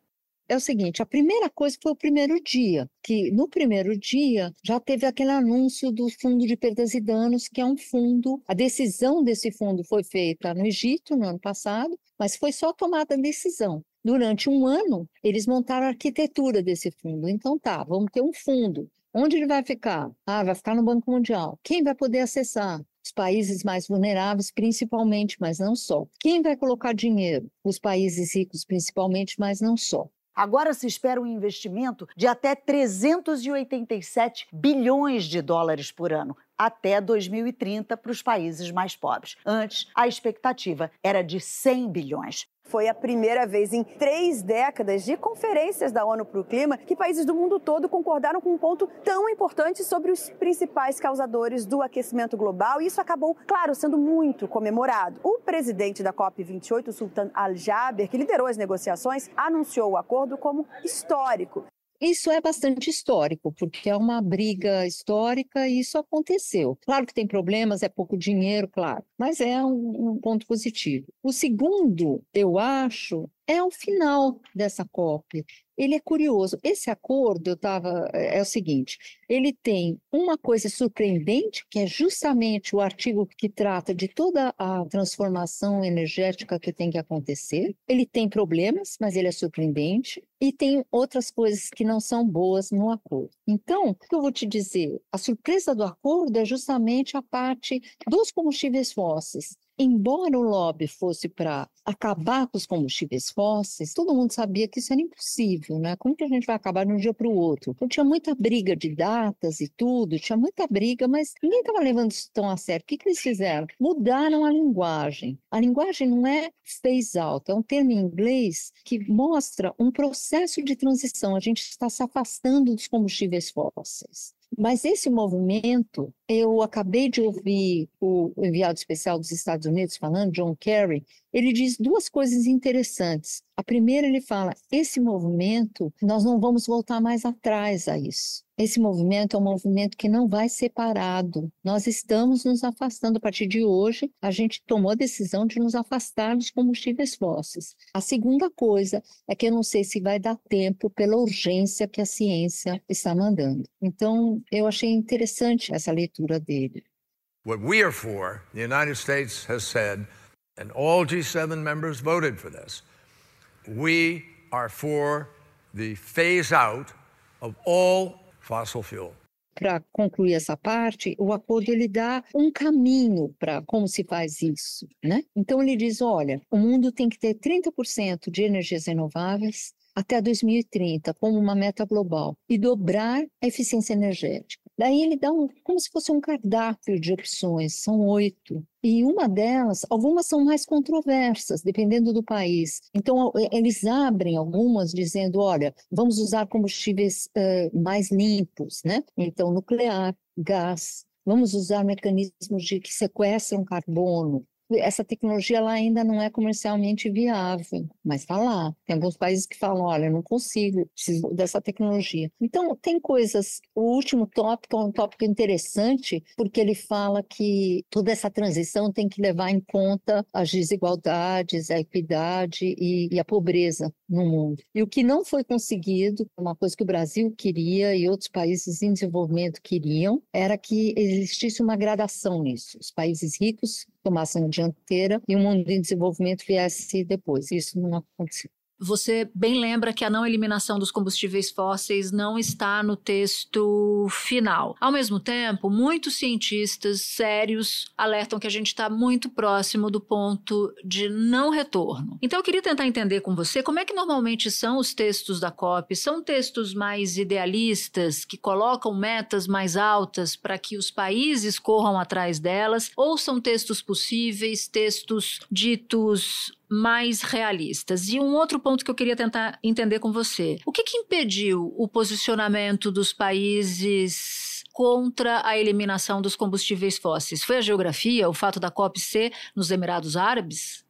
É 0.49 0.55
o 0.57 0.59
seguinte, 0.59 1.01
a 1.01 1.05
primeira 1.05 1.49
coisa 1.49 1.77
foi 1.81 1.91
o 1.93 1.95
primeiro 1.95 2.41
dia, 2.43 2.89
que 3.01 3.31
no 3.31 3.47
primeiro 3.47 3.97
dia 3.97 4.51
já 4.61 4.79
teve 4.79 5.05
aquele 5.05 5.31
anúncio 5.31 5.91
do 5.91 6.09
Fundo 6.19 6.45
de 6.45 6.57
Perdas 6.57 6.93
e 6.93 6.99
Danos, 6.99 7.47
que 7.47 7.61
é 7.61 7.65
um 7.65 7.77
fundo, 7.77 8.41
a 8.45 8.53
decisão 8.53 9.23
desse 9.23 9.51
fundo 9.51 9.83
foi 9.85 10.03
feita 10.03 10.53
no 10.53 10.65
Egito 10.65 11.15
no 11.15 11.25
ano 11.27 11.39
passado, 11.39 11.97
mas 12.19 12.35
foi 12.35 12.51
só 12.51 12.73
tomada 12.73 13.13
a 13.13 13.17
decisão. 13.17 13.81
Durante 14.03 14.49
um 14.49 14.65
ano, 14.65 15.07
eles 15.23 15.45
montaram 15.45 15.85
a 15.85 15.89
arquitetura 15.89 16.63
desse 16.63 16.89
fundo. 16.89 17.29
Então, 17.29 17.59
tá, 17.59 17.83
vamos 17.83 18.09
ter 18.11 18.21
um 18.21 18.33
fundo. 18.33 18.89
Onde 19.13 19.35
ele 19.35 19.45
vai 19.45 19.63
ficar? 19.63 20.09
Ah, 20.25 20.43
vai 20.43 20.55
ficar 20.55 20.73
no 20.73 20.83
Banco 20.83 21.11
Mundial. 21.11 21.59
Quem 21.63 21.83
vai 21.83 21.93
poder 21.93 22.19
acessar? 22.19 22.81
Os 23.03 23.11
países 23.11 23.63
mais 23.63 23.87
vulneráveis, 23.87 24.51
principalmente, 24.51 25.37
mas 25.39 25.59
não 25.59 25.75
só. 25.75 26.05
Quem 26.19 26.41
vai 26.41 26.55
colocar 26.55 26.93
dinheiro? 26.93 27.51
Os 27.63 27.77
países 27.77 28.33
ricos, 28.35 28.63
principalmente, 28.65 29.35
mas 29.39 29.59
não 29.59 29.75
só. 29.77 30.07
Agora 30.33 30.73
se 30.73 30.87
espera 30.87 31.21
um 31.21 31.25
investimento 31.25 32.07
de 32.15 32.25
até 32.25 32.55
387 32.55 34.47
bilhões 34.51 35.25
de 35.25 35.41
dólares 35.41 35.91
por 35.91 36.13
ano 36.13 36.35
até 36.57 37.01
2030 37.01 37.97
para 37.97 38.11
os 38.11 38.21
países 38.21 38.71
mais 38.71 38.95
pobres. 38.95 39.35
Antes, 39.43 39.87
a 39.95 40.07
expectativa 40.07 40.91
era 41.03 41.23
de 41.23 41.39
100 41.39 41.91
bilhões. 41.91 42.47
Foi 42.71 42.87
a 42.87 42.93
primeira 42.93 43.45
vez 43.45 43.73
em 43.73 43.83
três 43.83 44.41
décadas 44.41 45.03
de 45.03 45.17
conferências 45.17 45.91
da 45.91 46.05
ONU 46.05 46.23
para 46.23 46.39
o 46.39 46.43
Clima 46.45 46.77
que 46.77 46.95
países 46.95 47.25
do 47.25 47.35
mundo 47.35 47.59
todo 47.59 47.89
concordaram 47.89 48.39
com 48.39 48.53
um 48.53 48.57
ponto 48.57 48.87
tão 49.03 49.27
importante 49.27 49.83
sobre 49.83 50.09
os 50.09 50.29
principais 50.29 50.97
causadores 50.97 51.65
do 51.65 51.81
aquecimento 51.81 52.37
global 52.37 52.81
e 52.81 52.85
isso 52.85 53.01
acabou, 53.01 53.35
claro, 53.45 53.75
sendo 53.75 53.97
muito 53.97 54.47
comemorado. 54.47 55.19
O 55.21 55.39
presidente 55.39 56.01
da 56.01 56.13
COP28, 56.13 56.93
Sultan 56.93 57.29
Al-Jaber, 57.33 58.09
que 58.09 58.17
liderou 58.17 58.47
as 58.47 58.55
negociações, 58.55 59.29
anunciou 59.35 59.91
o 59.91 59.97
acordo 59.97 60.37
como 60.37 60.65
histórico. 60.81 61.65
Isso 62.01 62.31
é 62.31 62.41
bastante 62.41 62.89
histórico, 62.89 63.53
porque 63.53 63.87
é 63.87 63.95
uma 63.95 64.19
briga 64.21 64.87
histórica 64.87 65.67
e 65.67 65.79
isso 65.79 65.99
aconteceu. 65.99 66.75
Claro 66.83 67.05
que 67.05 67.13
tem 67.13 67.27
problemas, 67.27 67.83
é 67.83 67.89
pouco 67.89 68.17
dinheiro, 68.17 68.67
claro, 68.67 69.03
mas 69.17 69.39
é 69.39 69.63
um, 69.63 70.13
um 70.13 70.19
ponto 70.19 70.47
positivo. 70.47 71.05
O 71.21 71.31
segundo, 71.31 72.23
eu 72.33 72.57
acho, 72.57 73.29
é 73.47 73.61
o 73.61 73.71
final 73.71 74.39
dessa 74.53 74.85
COP. 74.85 75.45
Ele 75.77 75.95
é 75.95 75.99
curioso. 75.99 76.59
Esse 76.63 76.89
acordo, 76.89 77.49
eu 77.49 77.57
tava, 77.57 78.09
é, 78.13 78.37
é 78.37 78.41
o 78.41 78.45
seguinte: 78.45 78.97
ele 79.27 79.51
tem 79.51 79.99
uma 80.11 80.37
coisa 80.37 80.69
surpreendente, 80.69 81.65
que 81.69 81.79
é 81.79 81.87
justamente 81.87 82.75
o 82.75 82.79
artigo 82.79 83.25
que 83.25 83.49
trata 83.49 83.93
de 83.93 84.07
toda 84.07 84.53
a 84.57 84.85
transformação 84.85 85.83
energética 85.83 86.59
que 86.59 86.71
tem 86.71 86.91
que 86.91 86.97
acontecer. 86.97 87.75
Ele 87.87 88.05
tem 88.05 88.29
problemas, 88.29 88.97
mas 88.99 89.15
ele 89.15 89.27
é 89.27 89.31
surpreendente. 89.31 90.23
E 90.39 90.51
tem 90.51 90.83
outras 90.91 91.29
coisas 91.29 91.69
que 91.69 91.83
não 91.83 91.99
são 91.99 92.27
boas 92.27 92.71
no 92.71 92.89
acordo. 92.89 93.29
Então, 93.47 93.89
o 93.89 93.95
que 93.95 94.15
eu 94.15 94.21
vou 94.21 94.31
te 94.31 94.45
dizer? 94.45 94.99
A 95.11 95.17
surpresa 95.17 95.75
do 95.75 95.83
acordo 95.83 96.37
é 96.37 96.45
justamente 96.45 97.15
a 97.15 97.21
parte 97.21 97.81
dos 98.07 98.31
combustíveis 98.31 98.91
fósseis 98.91 99.55
embora 99.81 100.37
o 100.37 100.41
lobby 100.41 100.87
fosse 100.87 101.27
para 101.27 101.69
acabar 101.85 102.47
com 102.47 102.57
os 102.57 102.65
combustíveis 102.65 103.29
fósseis, 103.29 103.93
todo 103.93 104.13
mundo 104.13 104.31
sabia 104.31 104.67
que 104.67 104.79
isso 104.79 104.93
era 104.93 105.01
impossível, 105.01 105.79
né? 105.79 105.95
Como 105.95 106.15
que 106.15 106.23
a 106.23 106.27
gente 106.27 106.45
vai 106.45 106.55
acabar 106.55 106.85
de 106.85 106.91
um 106.91 106.97
dia 106.97 107.13
para 107.13 107.27
o 107.27 107.35
outro? 107.35 107.71
Então 107.71 107.87
tinha 107.87 108.03
muita 108.03 108.35
briga 108.35 108.75
de 108.75 108.95
datas 108.95 109.59
e 109.59 109.67
tudo, 109.67 110.19
tinha 110.19 110.37
muita 110.37 110.67
briga, 110.67 111.07
mas 111.07 111.33
ninguém 111.41 111.59
estava 111.59 111.79
levando 111.79 112.11
isso 112.11 112.29
tão 112.33 112.49
a 112.49 112.57
sério. 112.57 112.83
O 112.83 112.87
que, 112.87 112.97
que 112.97 113.09
eles 113.09 113.19
fizeram? 113.19 113.67
Mudaram 113.79 114.45
a 114.45 114.51
linguagem. 114.51 115.39
A 115.49 115.59
linguagem 115.59 116.07
não 116.07 116.25
é 116.27 116.51
phase 116.63 117.17
out, 117.17 117.49
é 117.49 117.53
um 117.53 117.63
termo 117.63 117.91
em 117.91 117.99
inglês 117.99 118.71
que 118.83 118.99
mostra 119.11 119.73
um 119.79 119.91
processo 119.91 120.61
de 120.63 120.75
transição. 120.75 121.35
A 121.35 121.39
gente 121.39 121.61
está 121.61 121.89
se 121.89 122.03
afastando 122.03 122.75
dos 122.75 122.87
combustíveis 122.87 123.49
fósseis. 123.49 124.33
Mas 124.61 124.85
esse 124.85 125.09
movimento, 125.09 126.13
eu 126.27 126.61
acabei 126.61 127.09
de 127.09 127.19
ouvir 127.19 127.89
o 127.99 128.31
enviado 128.37 128.77
especial 128.77 129.17
dos 129.17 129.31
Estados 129.31 129.65
Unidos 129.65 129.97
falando, 129.97 130.31
John 130.31 130.55
Kerry, 130.55 131.03
ele 131.33 131.51
diz 131.51 131.77
duas 131.79 132.07
coisas 132.07 132.45
interessantes. 132.45 133.41
A 133.57 133.63
primeira, 133.63 134.05
ele 134.05 134.21
fala: 134.21 134.53
esse 134.71 134.99
movimento, 134.99 135.91
nós 135.99 136.23
não 136.23 136.39
vamos 136.39 136.67
voltar 136.67 137.01
mais 137.01 137.25
atrás 137.25 137.87
a 137.87 137.97
isso. 137.97 138.43
Esse 138.61 138.79
movimento 138.79 139.35
é 139.35 139.39
um 139.39 139.43
movimento 139.43 139.97
que 139.97 140.07
não 140.07 140.27
vai 140.27 140.47
ser 140.47 140.69
parado. 140.69 141.51
Nós 141.63 141.87
estamos 141.87 142.45
nos 142.45 142.63
afastando. 142.63 143.17
A 143.17 143.19
partir 143.19 143.47
de 143.47 143.65
hoje, 143.65 144.11
a 144.21 144.29
gente 144.29 144.61
tomou 144.67 144.91
a 144.91 144.95
decisão 144.95 145.47
de 145.47 145.59
nos 145.59 145.73
afastar 145.73 146.35
dos 146.35 146.51
combustíveis 146.51 147.15
fósseis. 147.15 147.75
A 147.91 147.99
segunda 147.99 148.51
coisa 148.51 149.01
é 149.27 149.35
que 149.35 149.47
eu 149.47 149.51
não 149.51 149.63
sei 149.63 149.83
se 149.83 149.99
vai 149.99 150.19
dar 150.19 150.37
tempo 150.47 150.91
pela 150.91 151.17
urgência 151.17 151.87
que 151.87 151.99
a 151.99 152.05
ciência 152.05 152.79
está 152.87 153.15
mandando. 153.15 153.67
Então, 153.81 154.39
eu 154.51 154.67
achei 154.67 154.91
interessante 154.91 155.73
essa 155.73 155.91
leitura 155.91 156.39
dele. 156.39 156.83
What 157.43 157.63
we 157.63 157.81
are 157.81 157.91
for, 157.91 158.43
the 158.53 158.63
United 158.63 158.95
States 158.95 159.43
has 159.49 159.63
said 159.63 160.05
and 160.59 160.69
all 160.75 161.07
G7 161.07 161.57
members 161.63 161.99
voted 161.99 162.37
for 162.37 162.51
this. 162.51 162.83
We 163.67 164.23
are 164.51 164.69
for 164.69 165.31
the 165.73 165.95
phase 165.95 166.53
out 166.53 166.93
of 167.41 167.55
all 167.65 168.20
Para 169.53 169.81
concluir 169.91 170.33
essa 170.33 170.57
parte, 170.57 171.15
o 171.19 171.31
acordo 171.31 171.71
ele 171.71 171.87
dá 171.87 172.23
um 172.33 172.51
caminho 172.51 173.33
para 173.37 173.61
como 173.63 173.87
se 173.87 174.03
faz 174.03 174.41
isso, 174.41 174.87
né? 175.03 175.23
Então 175.35 175.61
ele 175.61 175.75
diz, 175.75 176.01
olha, 176.01 176.41
o 176.49 176.57
mundo 176.57 176.91
tem 176.91 177.09
que 177.09 177.19
ter 177.19 177.35
30% 177.35 178.29
de 178.29 178.43
energias 178.43 178.87
renováveis 178.87 179.73
até 179.95 180.21
2030 180.21 181.13
como 181.15 181.37
uma 181.37 181.55
meta 181.55 181.85
global 181.85 182.35
e 182.49 182.57
dobrar 182.57 183.23
a 183.41 183.47
eficiência 183.47 183.93
energética. 183.93 184.60
Daí 184.77 185.01
ele 185.01 185.17
dá 185.17 185.31
um, 185.31 185.47
como 185.63 185.79
se 185.79 185.89
fosse 185.89 186.11
um 186.11 186.19
cardápio 186.19 186.99
de 186.99 187.13
opções, 187.13 187.81
são 187.81 187.99
oito. 188.07 188.65
E 188.83 189.03
uma 189.03 189.27
delas, 189.27 189.85
algumas 189.89 190.25
são 190.25 190.43
mais 190.43 190.65
controversas, 190.65 191.61
dependendo 191.61 192.11
do 192.11 192.23
país. 192.23 192.81
Então, 192.93 193.31
eles 193.51 193.83
abrem 193.85 194.37
algumas 194.37 194.91
dizendo: 194.91 195.39
olha, 195.39 195.73
vamos 195.91 196.17
usar 196.17 196.47
combustíveis 196.47 197.29
uh, 197.37 197.79
mais 197.79 198.11
limpos, 198.11 198.81
né? 198.83 199.03
Então, 199.15 199.51
nuclear, 199.51 200.15
gás, 200.37 201.05
vamos 201.25 201.53
usar 201.53 201.83
mecanismos 201.83 202.63
de 202.63 202.79
que 202.79 202.93
sequestram 202.93 203.63
carbono, 203.63 204.45
essa 204.77 205.03
tecnologia 205.03 205.57
ela 205.57 205.71
ainda 205.71 206.03
não 206.03 206.21
é 206.21 206.29
comercialmente 206.29 207.09
viável, 207.09 207.87
mas 208.03 208.21
está 208.21 208.37
lá. 208.37 208.73
Tem 208.85 208.95
alguns 208.95 209.17
países 209.17 209.45
que 209.45 209.57
falam, 209.57 209.83
olha, 209.83 210.09
não 210.09 210.21
consigo, 210.21 210.87
preciso 210.93 211.27
dessa 211.29 211.61
tecnologia. 211.61 212.31
Então, 212.39 212.75
tem 212.75 212.99
coisas. 212.99 213.61
O 213.75 213.95
último 213.95 214.27
tópico 214.27 214.77
é 214.77 214.83
um 214.85 214.91
tópico 214.91 215.25
interessante, 215.25 216.23
porque 216.35 216.59
ele 216.59 216.75
fala 216.75 217.23
que 217.23 217.85
toda 217.89 218.11
essa 218.11 218.29
transição 218.29 218.91
tem 218.91 219.07
que 219.07 219.21
levar 219.21 219.49
em 219.49 219.59
conta 219.59 220.25
as 220.33 220.51
desigualdades, 220.51 221.69
a 221.69 221.79
equidade 221.79 222.75
e, 222.77 223.09
e 223.11 223.19
a 223.19 223.25
pobreza 223.25 223.93
no 224.09 224.25
mundo. 224.25 224.61
E 224.75 224.83
o 224.83 224.87
que 224.87 225.03
não 225.03 225.23
foi 225.23 225.43
conseguido, 225.43 226.27
uma 226.37 226.55
coisa 226.55 226.75
que 226.75 226.83
o 226.83 226.85
Brasil 226.85 227.33
queria 227.37 227.95
e 227.95 228.09
outros 228.09 228.29
países 228.29 228.81
em 228.81 228.93
desenvolvimento 228.93 229.61
queriam, 229.61 230.21
era 230.33 230.57
que 230.57 230.93
existisse 230.97 231.61
uma 231.61 231.75
gradação 231.75 232.41
nisso. 232.43 232.77
Os 232.79 232.91
países 232.91 233.39
ricos 233.39 233.85
tomassem 234.03 234.45
a 234.45 234.47
dianteira 234.47 235.21
e 235.27 235.35
o 235.35 235.39
mundo 235.39 235.69
em 235.69 235.81
desenvolvimento 235.81 236.45
viesse 236.45 237.03
depois. 237.03 237.51
Isso 237.51 237.79
não 237.79 237.97
aconteceu. 237.97 238.49
Você 238.83 239.29
bem 239.35 239.59
lembra 239.59 239.93
que 239.93 240.03
a 240.03 240.09
não 240.09 240.25
eliminação 240.25 240.79
dos 240.79 240.89
combustíveis 240.89 241.51
fósseis 241.51 242.11
não 242.11 242.39
está 242.39 242.81
no 242.81 242.95
texto 242.95 244.07
final. 244.09 244.75
Ao 244.81 244.91
mesmo 244.91 245.19
tempo, 245.19 245.69
muitos 245.69 246.15
cientistas 246.15 247.01
sérios 247.01 247.91
alertam 247.95 248.39
que 248.39 248.47
a 248.47 248.49
gente 248.51 248.67
está 248.67 248.89
muito 248.89 249.29
próximo 249.29 249.91
do 249.91 250.01
ponto 250.01 250.73
de 250.83 251.09
não 251.09 251.51
retorno. 251.51 252.17
Então, 252.23 252.39
eu 252.39 252.43
queria 252.43 252.61
tentar 252.61 252.87
entender 252.87 253.21
com 253.21 253.35
você 253.35 253.61
como 253.61 253.77
é 253.77 253.85
que 253.85 253.93
normalmente 253.93 254.49
são 254.49 254.77
os 254.79 254.95
textos 254.95 255.39
da 255.39 255.51
COP. 255.51 255.95
São 255.95 256.23
textos 256.23 256.73
mais 256.73 257.19
idealistas, 257.19 258.25
que 258.25 258.37
colocam 258.37 258.95
metas 258.95 259.45
mais 259.45 259.77
altas 259.77 260.35
para 260.35 260.57
que 260.57 260.75
os 260.75 260.89
países 260.89 261.59
corram 261.59 261.99
atrás 261.99 262.39
delas, 262.39 262.89
ou 262.97 263.15
são 263.15 263.39
textos 263.39 263.79
possíveis, 263.79 264.67
textos 264.67 265.39
ditos 265.51 266.51
mais 266.71 267.21
realistas. 267.21 268.07
E 268.07 268.17
um 268.17 268.33
outro 268.33 268.57
ponto 268.57 268.85
que 268.85 268.89
eu 268.89 268.95
queria 268.95 269.15
tentar 269.15 269.59
entender 269.61 269.99
com 269.99 270.11
você: 270.11 270.57
o 270.65 270.71
que, 270.71 270.83
que 270.83 270.97
impediu 270.97 271.73
o 271.77 271.85
posicionamento 271.85 272.89
dos 272.89 273.11
países 273.11 274.63
contra 274.71 275.45
a 275.45 275.57
eliminação 275.57 276.21
dos 276.21 276.35
combustíveis 276.35 276.97
fósseis? 276.97 277.43
Foi 277.43 277.57
a 277.57 277.61
geografia, 277.61 278.29
o 278.29 278.33
fato 278.33 278.57
da 278.57 278.71
COP 278.71 279.01
ser 279.01 279.33
nos 279.53 279.69
Emirados 279.69 280.15
Árabes? 280.15 280.85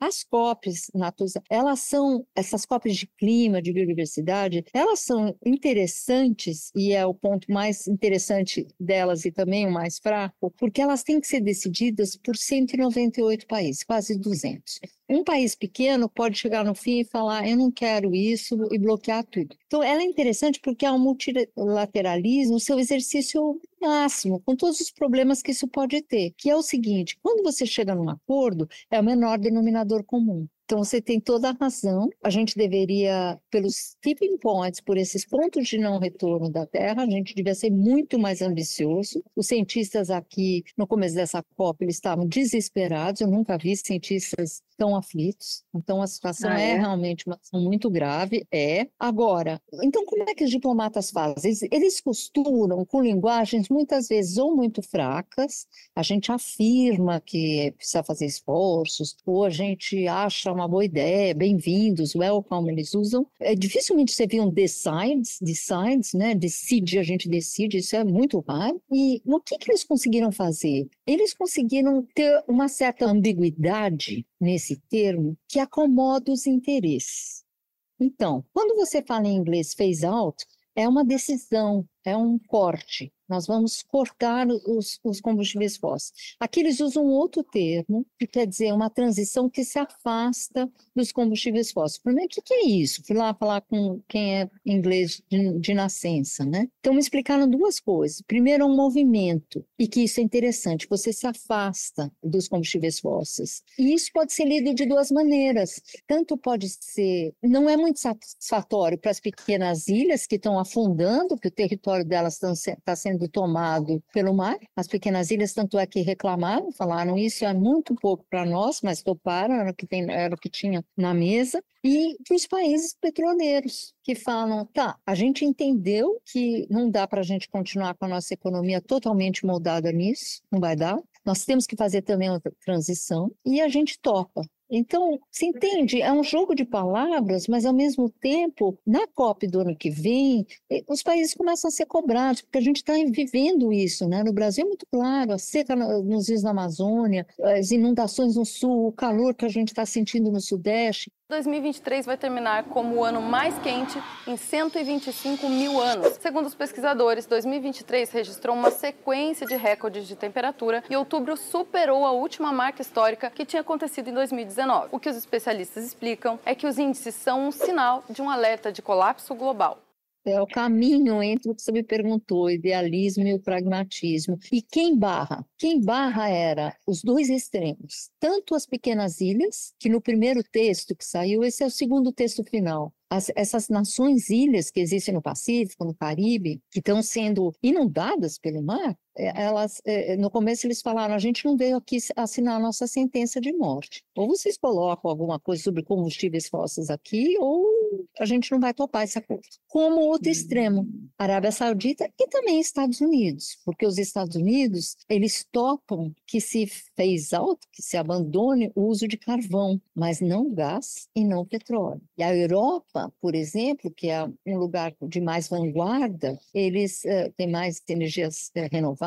As 0.00 0.22
COPs, 0.22 0.90
Natuza, 0.94 1.42
elas 1.48 1.80
são, 1.80 2.26
essas 2.34 2.66
COPs 2.66 2.94
de 2.94 3.06
clima, 3.06 3.62
de 3.62 3.72
biodiversidade, 3.72 4.62
elas 4.74 5.00
são 5.00 5.34
interessantes, 5.46 6.70
e 6.76 6.92
é 6.92 7.06
o 7.06 7.14
ponto 7.14 7.50
mais 7.50 7.86
interessante 7.86 8.66
delas 8.78 9.24
e 9.24 9.32
também 9.32 9.66
o 9.66 9.72
mais 9.72 9.98
fraco, 9.98 10.52
porque 10.58 10.82
elas 10.82 11.02
têm 11.02 11.20
que 11.20 11.26
ser 11.26 11.40
decididas 11.40 12.16
por 12.16 12.36
198 12.36 13.46
países, 13.46 13.82
quase 13.82 14.18
200. 14.18 14.80
Um 15.08 15.22
país 15.22 15.54
pequeno 15.54 16.08
pode 16.08 16.38
chegar 16.38 16.64
no 16.64 16.74
fim 16.74 17.00
e 17.00 17.04
falar: 17.04 17.46
eu 17.48 17.56
não 17.56 17.70
quero 17.70 18.14
isso 18.14 18.56
e 18.72 18.78
bloquear 18.78 19.24
tudo. 19.24 19.54
Então, 19.66 19.82
ela 19.82 20.00
é 20.02 20.04
interessante 20.04 20.60
porque 20.60 20.86
é 20.86 20.90
um 20.90 20.98
multilateralismo, 20.98 22.58
seu 22.58 22.78
exercício 22.78 23.60
máximo, 23.80 24.40
com 24.40 24.56
todos 24.56 24.80
os 24.80 24.90
problemas 24.90 25.42
que 25.42 25.50
isso 25.50 25.68
pode 25.68 26.00
ter, 26.02 26.32
que 26.38 26.48
é 26.48 26.56
o 26.56 26.62
seguinte: 26.62 27.18
quando 27.22 27.42
você 27.42 27.66
chega 27.66 27.94
num 27.94 28.08
acordo, 28.08 28.68
é 28.90 28.98
o 28.98 29.04
menor 29.04 29.38
denominador 29.38 30.04
comum. 30.04 30.48
Então, 30.64 30.82
você 30.82 31.00
tem 31.00 31.20
toda 31.20 31.50
a 31.50 31.52
razão. 31.52 32.08
A 32.22 32.30
gente 32.30 32.56
deveria, 32.56 33.38
pelos 33.50 33.96
tipping 34.00 34.38
points, 34.38 34.80
por 34.80 34.96
esses 34.96 35.26
pontos 35.26 35.68
de 35.68 35.76
não 35.76 35.98
retorno 35.98 36.50
da 36.50 36.66
Terra, 36.66 37.02
a 37.02 37.06
gente 37.10 37.34
devia 37.34 37.54
ser 37.54 37.70
muito 37.70 38.18
mais 38.18 38.40
ambicioso. 38.40 39.22
Os 39.36 39.46
cientistas 39.46 40.08
aqui, 40.10 40.64
no 40.76 40.86
começo 40.86 41.14
dessa 41.14 41.42
COP, 41.54 41.84
eles 41.84 41.96
estavam 41.96 42.26
desesperados. 42.26 43.20
Eu 43.20 43.28
nunca 43.28 43.58
vi 43.58 43.76
cientistas 43.76 44.62
tão 44.76 44.96
aflitos. 44.96 45.62
Então, 45.74 46.02
a 46.02 46.06
situação 46.06 46.50
ah, 46.50 46.60
é? 46.60 46.70
é? 46.70 46.78
realmente 46.78 47.26
uma 47.26 47.36
situação 47.36 47.60
muito 47.60 47.90
grave. 47.90 48.46
É. 48.52 48.88
Agora, 48.98 49.60
então, 49.82 50.04
como 50.04 50.22
é 50.28 50.34
que 50.34 50.44
os 50.44 50.50
diplomatas 50.50 51.10
fazem? 51.10 51.50
Eles, 51.50 51.62
eles 51.70 52.00
costuram 52.00 52.84
com 52.84 53.02
linguagens 53.02 53.68
muitas 53.68 54.08
vezes 54.08 54.36
ou 54.36 54.54
muito 54.54 54.82
fracas, 54.82 55.66
a 55.94 56.02
gente 56.02 56.30
afirma 56.30 57.20
que 57.20 57.72
precisa 57.76 58.02
fazer 58.02 58.26
esforços, 58.26 59.16
ou 59.24 59.44
a 59.44 59.50
gente 59.50 60.06
acha 60.06 60.52
uma 60.52 60.68
boa 60.68 60.84
ideia, 60.84 61.34
bem-vindos, 61.34 62.14
welcome, 62.14 62.72
eles 62.72 62.94
usam. 62.94 63.26
É, 63.40 63.54
dificilmente 63.54 64.12
você 64.12 64.26
vê 64.26 64.40
um 64.40 64.50
decides, 64.50 65.38
decides, 65.40 66.14
né? 66.14 66.34
Decide, 66.34 66.98
a 66.98 67.02
gente 67.02 67.28
decide, 67.28 67.78
isso 67.78 67.96
é 67.96 68.04
muito 68.04 68.42
raro. 68.46 68.80
E 68.92 69.20
o 69.24 69.40
que, 69.40 69.58
que 69.58 69.70
eles 69.70 69.84
conseguiram 69.84 70.32
fazer? 70.32 70.88
Eles 71.06 71.34
conseguiram 71.34 72.06
ter 72.14 72.42
uma 72.48 72.68
certa 72.68 73.06
ambiguidade 73.06 74.26
nesse 74.40 74.63
termo 74.88 75.36
que 75.48 75.58
acomoda 75.60 76.32
os 76.32 76.46
interesses. 76.46 77.44
Então, 78.00 78.44
quando 78.52 78.74
você 78.74 79.02
fala 79.02 79.26
em 79.28 79.36
inglês 79.36 79.72
phase 79.74 80.04
out, 80.04 80.44
é 80.74 80.88
uma 80.88 81.04
decisão, 81.04 81.88
é 82.04 82.16
um 82.16 82.38
corte. 82.38 83.12
Nós 83.28 83.46
vamos 83.46 83.82
cortar 83.82 84.46
os, 84.48 85.00
os, 85.02 85.20
combustíveis 85.20 85.76
fósseis. 85.76 86.34
Aqui 86.38 86.60
eles 86.60 86.80
usam 86.80 87.06
outro 87.06 87.42
termo, 87.42 88.06
que 88.18 88.26
quer 88.26 88.46
dizer 88.46 88.72
uma 88.72 88.90
transição 88.90 89.48
que 89.48 89.64
se 89.64 89.78
afasta 89.78 90.70
dos 90.94 91.10
combustíveis 91.10 91.72
fósseis. 91.72 92.02
Primeiro, 92.02 92.30
o 92.36 92.42
que, 92.42 92.54
é 92.54 92.66
isso? 92.66 93.02
Fui 93.06 93.16
lá 93.16 93.34
falar 93.34 93.62
com 93.62 94.00
quem 94.08 94.40
é 94.40 94.50
inglês 94.64 95.22
de, 95.30 95.58
de 95.58 95.74
nascença, 95.74 96.44
né? 96.44 96.68
Então, 96.80 96.92
me 96.92 97.00
explicaram 97.00 97.48
duas 97.48 97.80
coisas. 97.80 98.20
Primeiro, 98.22 98.64
é 98.64 98.66
um 98.66 98.76
movimento, 98.76 99.64
e 99.78 99.88
que 99.88 100.02
isso 100.02 100.20
é 100.20 100.22
interessante, 100.22 100.86
você 100.88 101.12
se 101.12 101.26
afasta 101.26 102.12
dos 102.22 102.48
combustíveis 102.48 103.00
fósseis. 103.00 103.62
E 103.78 103.94
isso 103.94 104.10
pode 104.12 104.32
ser 104.32 104.44
lido 104.44 104.74
de 104.74 104.86
duas 104.86 105.10
maneiras. 105.10 105.80
Tanto 106.06 106.36
pode 106.36 106.68
ser, 106.68 107.32
não 107.42 107.68
é 107.68 107.76
muito 107.76 108.00
satisfatório 108.00 108.98
para 108.98 109.10
as 109.10 109.20
pequenas 109.20 109.88
ilhas 109.88 110.26
que 110.26 110.36
estão 110.36 110.58
afundando, 110.58 111.36
que 111.36 111.48
o 111.48 111.50
território 111.50 112.04
delas 112.04 112.40
está 112.42 112.96
sendo 112.96 113.23
sendo 113.24 113.28
tomado 113.28 114.02
pelo 114.12 114.34
mar. 114.34 114.58
As 114.76 114.86
pequenas 114.86 115.30
ilhas, 115.30 115.52
tanto 115.52 115.78
é 115.78 115.86
que 115.86 116.00
reclamaram, 116.00 116.70
falaram 116.72 117.16
isso 117.16 117.44
é 117.44 117.52
muito 117.52 117.94
pouco 117.94 118.24
para 118.28 118.44
nós, 118.44 118.80
mas 118.82 119.02
toparam, 119.02 119.54
era 119.54 119.70
o 119.70 119.74
que, 119.74 119.86
tem, 119.86 120.10
era 120.10 120.34
o 120.34 120.38
que 120.38 120.48
tinha 120.48 120.84
na 120.96 121.14
mesa. 121.14 121.62
E 121.82 122.16
os 122.30 122.46
países 122.46 122.96
petroleiros, 122.98 123.92
que 124.02 124.14
falam, 124.14 124.64
tá, 124.66 124.96
a 125.06 125.14
gente 125.14 125.44
entendeu 125.44 126.18
que 126.24 126.66
não 126.70 126.90
dá 126.90 127.06
para 127.06 127.20
a 127.20 127.24
gente 127.24 127.48
continuar 127.48 127.94
com 127.94 128.06
a 128.06 128.08
nossa 128.08 128.32
economia 128.32 128.80
totalmente 128.80 129.44
moldada 129.44 129.92
nisso, 129.92 130.40
não 130.50 130.60
vai 130.60 130.76
dar. 130.76 130.98
Nós 131.24 131.44
temos 131.44 131.66
que 131.66 131.76
fazer 131.76 132.02
também 132.02 132.30
outra 132.30 132.52
transição 132.64 133.30
e 133.44 133.60
a 133.60 133.68
gente 133.68 133.98
topa. 133.98 134.42
Então, 134.70 135.20
se 135.30 135.46
entende, 135.46 136.00
é 136.00 136.10
um 136.12 136.24
jogo 136.24 136.54
de 136.54 136.64
palavras, 136.64 137.46
mas 137.46 137.66
ao 137.66 137.72
mesmo 137.72 138.08
tempo, 138.08 138.78
na 138.86 139.06
COP 139.08 139.46
do 139.46 139.60
ano 139.60 139.76
que 139.76 139.90
vem, 139.90 140.46
eh, 140.70 140.82
os 140.88 141.02
países 141.02 141.34
começam 141.34 141.68
a 141.68 141.70
ser 141.70 141.86
cobrados, 141.86 142.40
porque 142.42 142.58
a 142.58 142.60
gente 142.62 142.76
está 142.76 142.94
vivendo 142.94 143.72
isso, 143.72 144.08
né? 144.08 144.22
No 144.24 144.32
Brasil 144.32 144.64
é 144.64 144.68
muito 144.68 144.86
claro, 144.90 145.32
a 145.32 145.38
seca 145.38 145.76
nos 145.76 146.28
rios 146.28 146.42
da 146.42 146.50
Amazônia, 146.50 147.26
as 147.42 147.70
inundações 147.70 148.36
no 148.36 148.44
sul, 148.44 148.86
o 148.88 148.92
calor 148.92 149.34
que 149.34 149.44
a 149.44 149.48
gente 149.48 149.68
está 149.68 149.84
sentindo 149.84 150.30
no 150.32 150.40
sudeste. 150.40 151.12
2023 151.30 152.04
vai 152.04 152.18
terminar 152.18 152.64
como 152.64 152.96
o 152.96 153.04
ano 153.04 153.22
mais 153.22 153.58
quente 153.60 153.98
em 154.26 154.36
125 154.36 155.48
mil 155.48 155.80
anos. 155.80 156.18
Segundo 156.20 156.44
os 156.44 156.54
pesquisadores, 156.54 157.24
2023 157.24 158.10
registrou 158.10 158.54
uma 158.54 158.70
sequência 158.70 159.46
de 159.46 159.56
recordes 159.56 160.06
de 160.06 160.14
temperatura 160.14 160.84
e 160.88 160.94
outubro 160.94 161.34
superou 161.34 162.04
a 162.04 162.12
última 162.12 162.52
marca 162.52 162.82
histórica 162.82 163.30
que 163.30 163.46
tinha 163.46 163.62
acontecido 163.62 164.10
em 164.10 164.12
2019. 164.12 164.88
O 164.92 165.00
que 165.00 165.08
os 165.08 165.16
especialistas 165.16 165.84
explicam 165.84 166.38
é 166.44 166.54
que 166.54 166.66
os 166.66 166.78
índices 166.78 167.14
são 167.14 167.48
um 167.48 167.50
sinal 167.50 168.04
de 168.10 168.20
um 168.20 168.28
alerta 168.28 168.70
de 168.70 168.82
colapso 168.82 169.34
global. 169.34 169.83
É 170.26 170.40
o 170.40 170.46
caminho 170.46 171.22
entre 171.22 171.50
o 171.50 171.54
que 171.54 171.60
você 171.60 171.70
me 171.70 171.82
perguntou, 171.82 172.44
o 172.44 172.50
idealismo 172.50 173.26
e 173.26 173.34
o 173.34 173.40
pragmatismo. 173.40 174.38
E 174.50 174.62
quem 174.62 174.98
barra? 174.98 175.46
Quem 175.58 175.80
barra 175.80 176.28
era 176.28 176.74
os 176.86 177.02
dois 177.02 177.28
extremos. 177.28 178.10
Tanto 178.18 178.54
as 178.54 178.66
pequenas 178.66 179.20
ilhas, 179.20 179.74
que 179.78 179.88
no 179.88 180.00
primeiro 180.00 180.42
texto 180.42 180.96
que 180.96 181.04
saiu, 181.04 181.44
esse 181.44 181.62
é 181.62 181.66
o 181.66 181.70
segundo 181.70 182.10
texto 182.12 182.42
final, 182.42 182.92
as, 183.10 183.30
essas 183.36 183.68
nações 183.68 184.30
ilhas 184.30 184.70
que 184.70 184.80
existem 184.80 185.14
no 185.14 185.22
Pacífico, 185.22 185.84
no 185.84 185.94
Caribe, 185.94 186.60
que 186.70 186.78
estão 186.78 187.02
sendo 187.02 187.52
inundadas 187.62 188.38
pelo 188.38 188.62
mar, 188.62 188.96
elas, 189.16 189.80
é, 189.84 190.16
no 190.16 190.30
começo 190.30 190.66
eles 190.66 190.82
falaram, 190.82 191.14
a 191.14 191.18
gente 191.18 191.44
não 191.44 191.56
veio 191.56 191.76
aqui 191.76 191.98
assinar 192.16 192.56
a 192.56 192.62
nossa 192.62 192.86
sentença 192.86 193.40
de 193.40 193.52
morte. 193.52 194.02
Ou 194.16 194.28
vocês 194.28 194.56
colocam 194.56 195.10
alguma 195.10 195.38
coisa 195.38 195.62
sobre 195.62 195.82
combustíveis 195.82 196.48
fósseis 196.48 196.90
aqui, 196.90 197.36
ou 197.38 197.66
a 198.18 198.24
gente 198.24 198.50
não 198.50 198.60
vai 198.60 198.74
topar 198.74 199.04
esse 199.04 199.18
acordo. 199.18 199.44
Como 199.68 200.00
outro 200.00 200.30
extremo, 200.30 200.88
Arábia 201.18 201.52
Saudita 201.52 202.10
e 202.18 202.28
também 202.28 202.60
Estados 202.60 203.00
Unidos, 203.00 203.58
porque 203.64 203.86
os 203.86 203.98
Estados 203.98 204.36
Unidos, 204.36 204.96
eles 205.08 205.46
topam 205.50 206.12
que 206.26 206.40
se 206.40 206.66
fez 206.96 207.32
alto, 207.32 207.66
que 207.72 207.82
se 207.82 207.96
abandone 207.96 208.70
o 208.74 208.82
uso 208.82 209.06
de 209.06 209.16
carvão, 209.16 209.80
mas 209.94 210.20
não 210.20 210.52
gás 210.52 211.08
e 211.14 211.24
não 211.24 211.44
petróleo. 211.44 212.00
E 212.16 212.22
a 212.22 212.34
Europa, 212.34 213.12
por 213.20 213.34
exemplo, 213.34 213.90
que 213.90 214.08
é 214.08 214.24
um 214.46 214.58
lugar 214.58 214.94
de 215.02 215.20
mais 215.20 215.48
vanguarda, 215.48 216.38
eles 216.52 217.02
uh, 217.04 217.32
têm 217.36 217.50
mais 217.50 217.82
energias 217.88 218.50
uh, 218.56 218.68
renováveis, 218.70 219.03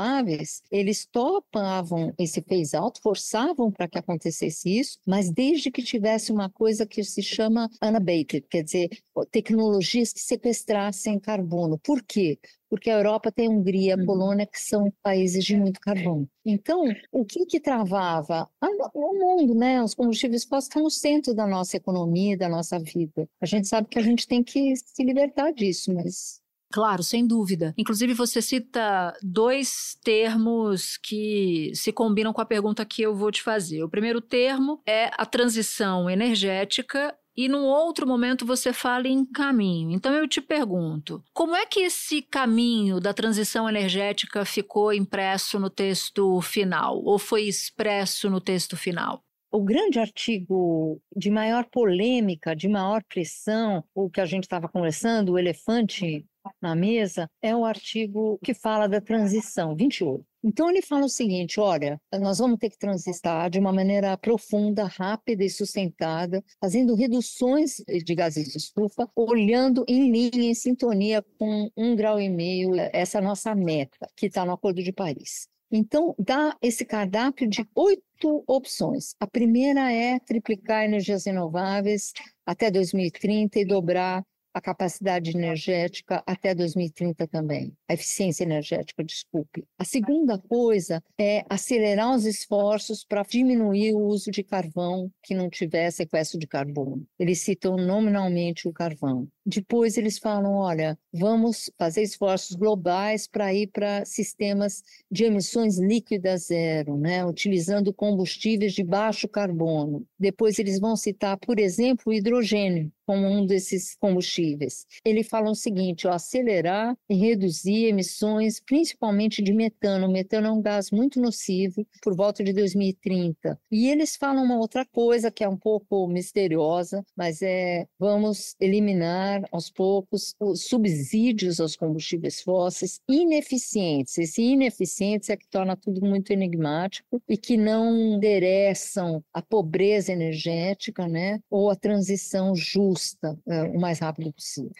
eles 0.72 1.06
topavam 1.12 2.14
esse 2.18 2.42
phase 2.42 2.76
out, 2.76 3.00
forçavam 3.02 3.72
para 3.72 3.88
que 3.88 3.98
acontecesse 3.98 4.80
isso, 4.80 5.00
mas 5.06 5.32
desde 5.32 5.72
que 5.72 5.82
tivesse 5.82 6.32
uma 6.32 6.50
coisa 6.50 6.86
que 6.86 7.04
se 7.04 7.22
chama 7.22 7.70
unabated, 7.82 8.42
quer 8.50 8.64
dizer, 8.64 8.90
tecnologias 9.32 10.14
que 10.14 10.20
sequestrassem 10.20 11.20
carbono. 11.20 11.80
Por 11.80 12.04
quê? 12.04 12.40
porque 12.70 12.90
a 12.90 12.98
Europa 12.98 13.32
tem 13.32 13.50
Hungria, 13.50 13.96
a 13.96 13.98
uhum. 13.98 14.06
Polônia, 14.06 14.46
que 14.46 14.60
são 14.60 14.92
países 15.02 15.44
de 15.44 15.56
muito 15.56 15.80
carvão. 15.80 16.28
Então, 16.46 16.84
o 17.12 17.26
que 17.26 17.46
que 17.46 17.60
travava? 17.60 18.48
O 18.94 19.14
mundo, 19.14 19.56
né? 19.56 19.82
Os 19.82 19.94
combustíveis 19.94 20.44
fósseis 20.44 20.66
estão 20.66 20.84
no 20.84 20.92
centro 20.92 21.34
da 21.34 21.48
nossa 21.48 21.78
economia, 21.78 22.38
da 22.38 22.50
nossa 22.50 22.78
vida. 22.80 23.28
A 23.42 23.46
gente 23.46 23.68
sabe 23.68 23.88
que 23.88 24.00
a 24.00 24.02
gente 24.02 24.28
tem 24.28 24.44
que 24.44 24.76
se 24.76 25.04
libertar 25.04 25.52
disso, 25.52 25.94
mas 25.94 26.42
Claro, 26.72 27.02
sem 27.02 27.26
dúvida. 27.26 27.74
Inclusive, 27.78 28.14
você 28.14 28.42
cita 28.42 29.14
dois 29.22 29.98
termos 30.04 30.98
que 30.98 31.72
se 31.74 31.94
combinam 31.94 32.34
com 32.34 32.42
a 32.42 32.46
pergunta 32.46 32.86
que 32.86 33.02
eu 33.02 33.16
vou 33.16 33.32
te 33.32 33.42
fazer. 33.42 33.84
O 33.84 33.90
primeiro 33.90 34.20
termo 34.20 34.82
é 34.86 35.10
a 35.18 35.26
transição 35.26 36.10
energética 36.10 37.16
e 37.38 37.48
num 37.48 37.66
outro 37.66 38.08
momento 38.08 38.46
você 38.46 38.74
fala 38.74 39.08
em 39.08 39.24
caminho. 39.24 39.92
Então 39.92 40.14
eu 40.14 40.28
te 40.28 40.42
pergunto, 40.42 41.24
como 41.34 41.56
é 41.56 41.66
que 41.68 41.82
esse 41.82 42.22
caminho 42.22 43.00
da 43.00 43.14
transição 43.14 43.70
energética 43.70 44.44
ficou 44.44 44.92
impresso 44.92 45.60
no 45.60 45.70
texto 45.70 46.42
final 46.42 47.00
ou 47.04 47.20
foi 47.20 47.44
expresso 47.44 48.30
no 48.30 48.42
texto 48.42 48.76
final? 48.76 49.24
O 49.52 49.64
grande 49.64 49.98
artigo 49.98 51.02
de 51.16 51.30
maior 51.30 51.66
polêmica, 51.72 52.54
de 52.56 52.68
maior 52.68 53.02
pressão, 53.08 53.84
o 53.96 54.10
que 54.10 54.20
a 54.20 54.26
gente 54.26 54.44
estava 54.44 54.68
conversando, 54.68 55.34
o 55.34 55.40
elefante 55.40 56.26
na 56.62 56.76
mesa, 56.76 57.30
é 57.42 57.56
o 57.56 57.66
artigo 57.66 58.40
que 58.44 58.54
fala 58.54 58.88
da 58.88 59.02
transição, 59.02 59.76
28. 59.76 60.24
Então 60.44 60.70
ele 60.70 60.82
fala 60.82 61.06
o 61.06 61.10
seguinte: 61.10 61.60
olha, 61.60 62.00
nós 62.20 62.38
vamos 62.38 62.58
ter 62.58 62.70
que 62.70 62.78
transitar 62.78 63.50
de 63.50 63.60
uma 63.60 63.74
maneira 63.74 64.18
profunda, 64.18 64.86
rápida 64.86 65.44
e 65.44 65.50
sustentada, 65.50 66.44
fazendo 66.60 66.96
reduções 66.96 67.84
de 67.88 68.16
gases 68.16 68.50
de 68.50 68.58
estufa, 68.58 69.10
olhando 69.16 69.84
em 69.88 70.12
linha, 70.12 70.50
em 70.50 70.54
sintonia 70.54 71.24
com 71.38 71.70
um 71.76 71.96
grau 71.96 72.20
e 72.20 72.30
meio, 72.30 72.76
essa 72.94 73.20
nossa 73.20 73.54
meta, 73.54 74.10
que 74.16 74.28
está 74.28 74.46
no 74.46 74.54
Acordo 74.54 74.82
de 74.82 74.94
Paris. 74.94 75.48
Então, 75.70 76.16
dá 76.18 76.56
esse 76.62 76.86
cardápio 76.86 77.48
de 77.48 77.68
oito 77.76 78.44
opções. 78.48 79.16
A 79.20 79.28
primeira 79.28 79.92
é 79.92 80.18
triplicar 80.18 80.86
energias 80.86 81.26
renováveis 81.26 82.14
até 82.46 82.72
2030 82.72 83.60
e 83.60 83.66
dobrar 83.66 84.24
a 84.58 84.62
capacidade 84.62 85.30
energética 85.38 86.24
até 86.26 86.56
2030 86.56 87.28
também, 87.28 87.72
a 87.88 87.94
eficiência 87.94 88.44
energética, 88.44 89.04
desculpe. 89.04 89.64
A 89.78 89.86
segunda 89.86 90.40
coisa 90.40 91.04
é 91.16 91.46
acelerar 91.48 92.16
os 92.16 92.26
esforços 92.26 93.06
para 93.08 93.22
diminuir 93.22 93.94
o 93.94 94.00
uso 94.00 94.32
de 94.32 94.44
carvão 94.44 95.12
que 95.22 95.36
não 95.36 95.48
tiver 95.48 95.92
sequestro 95.92 96.40
de 96.40 96.48
carbono. 96.48 97.06
Eles 97.20 97.42
citam 97.42 97.78
nominalmente 97.78 98.68
o 98.68 98.74
carvão. 98.74 99.28
Depois 99.50 99.98
eles 99.98 100.20
falam, 100.20 100.56
olha, 100.56 101.00
vamos 101.14 101.72
fazer 101.78 102.02
esforços 102.02 102.54
globais 102.54 103.28
para 103.28 103.54
ir 103.54 103.68
para 103.68 104.04
sistemas 104.04 104.84
de 105.10 105.24
emissões 105.24 105.80
líquidas 105.80 106.48
zero, 106.48 106.98
né, 106.98 107.26
utilizando 107.26 107.94
combustíveis 107.94 108.74
de 108.74 108.84
baixo 108.84 109.26
carbono. 109.26 110.06
Depois 110.20 110.60
eles 110.60 110.82
vão 110.82 110.98
citar, 110.98 111.38
por 111.38 111.60
exemplo, 111.60 112.04
o 112.08 112.14
hidrogênio 112.14 112.92
como 113.08 113.26
um 113.26 113.46
desses 113.46 113.96
combustíveis. 113.96 114.86
Ele 115.06 115.24
fala 115.24 115.50
o 115.50 115.56
seguinte, 115.56 116.06
ó, 116.06 116.12
acelerar 116.12 116.94
e 117.10 117.16
reduzir 117.16 117.86
emissões, 117.86 118.60
principalmente 118.60 119.42
de 119.42 119.54
metano. 119.54 120.08
O 120.08 120.12
metano 120.12 120.48
é 120.48 120.52
um 120.52 120.62
gás 120.62 120.92
muito 120.92 121.22
nocivo 121.22 121.88
por 122.02 122.14
volta 122.14 122.44
de 122.44 122.52
2030. 122.52 123.58
E 123.72 123.88
eles 123.88 124.18
falam 124.18 124.44
uma 124.44 124.58
outra 124.58 124.86
coisa 124.86 125.32
que 125.32 125.42
é 125.42 125.48
um 125.48 125.56
pouco 125.56 126.06
misteriosa, 126.06 127.02
mas 127.16 127.42
é 127.42 127.88
vamos 127.98 128.58
eliminar 128.60 129.37
aos 129.52 129.70
poucos 129.70 130.36
os 130.40 130.64
subsídios 130.64 131.60
aos 131.60 131.76
combustíveis 131.76 132.42
fósseis 132.42 133.00
ineficientes. 133.10 134.18
Esse 134.18 134.42
ineficientes 134.42 135.30
é 135.30 135.38
que 135.38 135.48
torna 135.48 135.76
tudo 135.76 136.06
muito 136.06 136.32
enigmático 136.32 137.22
e 137.28 137.38
que 137.38 137.58
não 137.58 137.96
endereçam 137.96 139.24
a 139.34 139.42
pobreza 139.42 140.12
energética, 140.12 141.08
né, 141.08 141.40
ou 141.50 141.70
a 141.70 141.76
transição 141.76 142.56
justa 142.56 143.38
é, 143.48 143.64
o 143.64 143.80
mais 143.80 144.00
rápido 144.00 144.32
possível. 144.34 144.74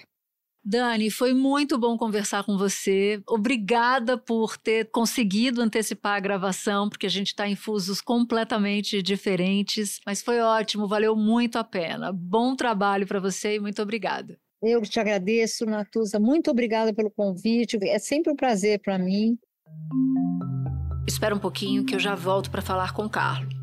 Dani, 0.70 1.10
foi 1.10 1.34
muito 1.34 1.78
bom 1.78 1.98
conversar 1.98 2.44
com 2.44 2.58
você. 2.58 3.22
Obrigada 3.26 4.18
por 4.18 4.58
ter 4.58 4.92
conseguido 4.92 5.62
antecipar 5.62 6.18
a 6.18 6.20
gravação, 6.20 6.90
porque 6.90 7.06
a 7.06 7.10
gente 7.10 7.28
está 7.28 7.48
em 7.48 7.56
fusos 7.56 8.02
completamente 8.02 9.02
diferentes, 9.02 10.02
mas 10.06 10.22
foi 10.22 10.42
ótimo, 10.42 10.86
valeu 10.86 11.16
muito 11.16 11.58
a 11.58 11.64
pena. 11.64 12.12
Bom 12.12 12.54
trabalho 12.54 13.08
para 13.08 13.18
você 13.18 13.56
e 13.56 13.60
muito 13.62 13.82
obrigada. 13.82 14.38
Eu 14.62 14.82
te 14.82 15.00
agradeço, 15.00 15.66
Natuza. 15.66 16.20
Muito 16.20 16.50
obrigada 16.50 16.94
pelo 16.94 17.12
convite. 17.12 17.78
É 17.84 18.00
sempre 18.00 18.32
um 18.32 18.36
prazer 18.36 18.80
para 18.80 18.98
mim. 18.98 19.38
Espera 21.08 21.36
um 21.36 21.40
pouquinho 21.40 21.86
que 21.86 21.96
eu 21.96 22.00
já 22.00 22.16
volto 22.16 22.50
para 22.50 22.62
falar 22.62 22.94
com 22.94 23.04
o 23.04 23.10
Carlos. 23.10 23.54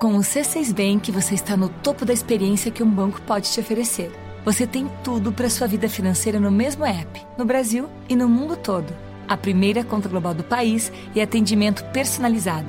Com 0.00 0.14
o 0.14 0.20
C6 0.20 0.72
Bank, 0.72 1.10
você 1.10 1.34
está 1.34 1.56
no 1.56 1.68
topo 1.68 2.04
da 2.04 2.12
experiência 2.12 2.70
que 2.70 2.84
um 2.84 2.90
banco 2.90 3.20
pode 3.22 3.50
te 3.50 3.58
oferecer. 3.58 4.12
Você 4.44 4.66
tem 4.66 4.88
tudo 5.02 5.32
para 5.32 5.50
sua 5.50 5.66
vida 5.66 5.88
financeira 5.88 6.38
no 6.38 6.50
mesmo 6.50 6.84
app, 6.84 7.20
no 7.36 7.44
Brasil 7.44 7.88
e 8.08 8.14
no 8.14 8.28
mundo 8.28 8.56
todo. 8.56 8.94
A 9.26 9.36
primeira 9.36 9.82
conta 9.82 10.08
global 10.08 10.32
do 10.32 10.44
país 10.44 10.92
e 11.14 11.20
atendimento 11.20 11.84
personalizado, 11.92 12.68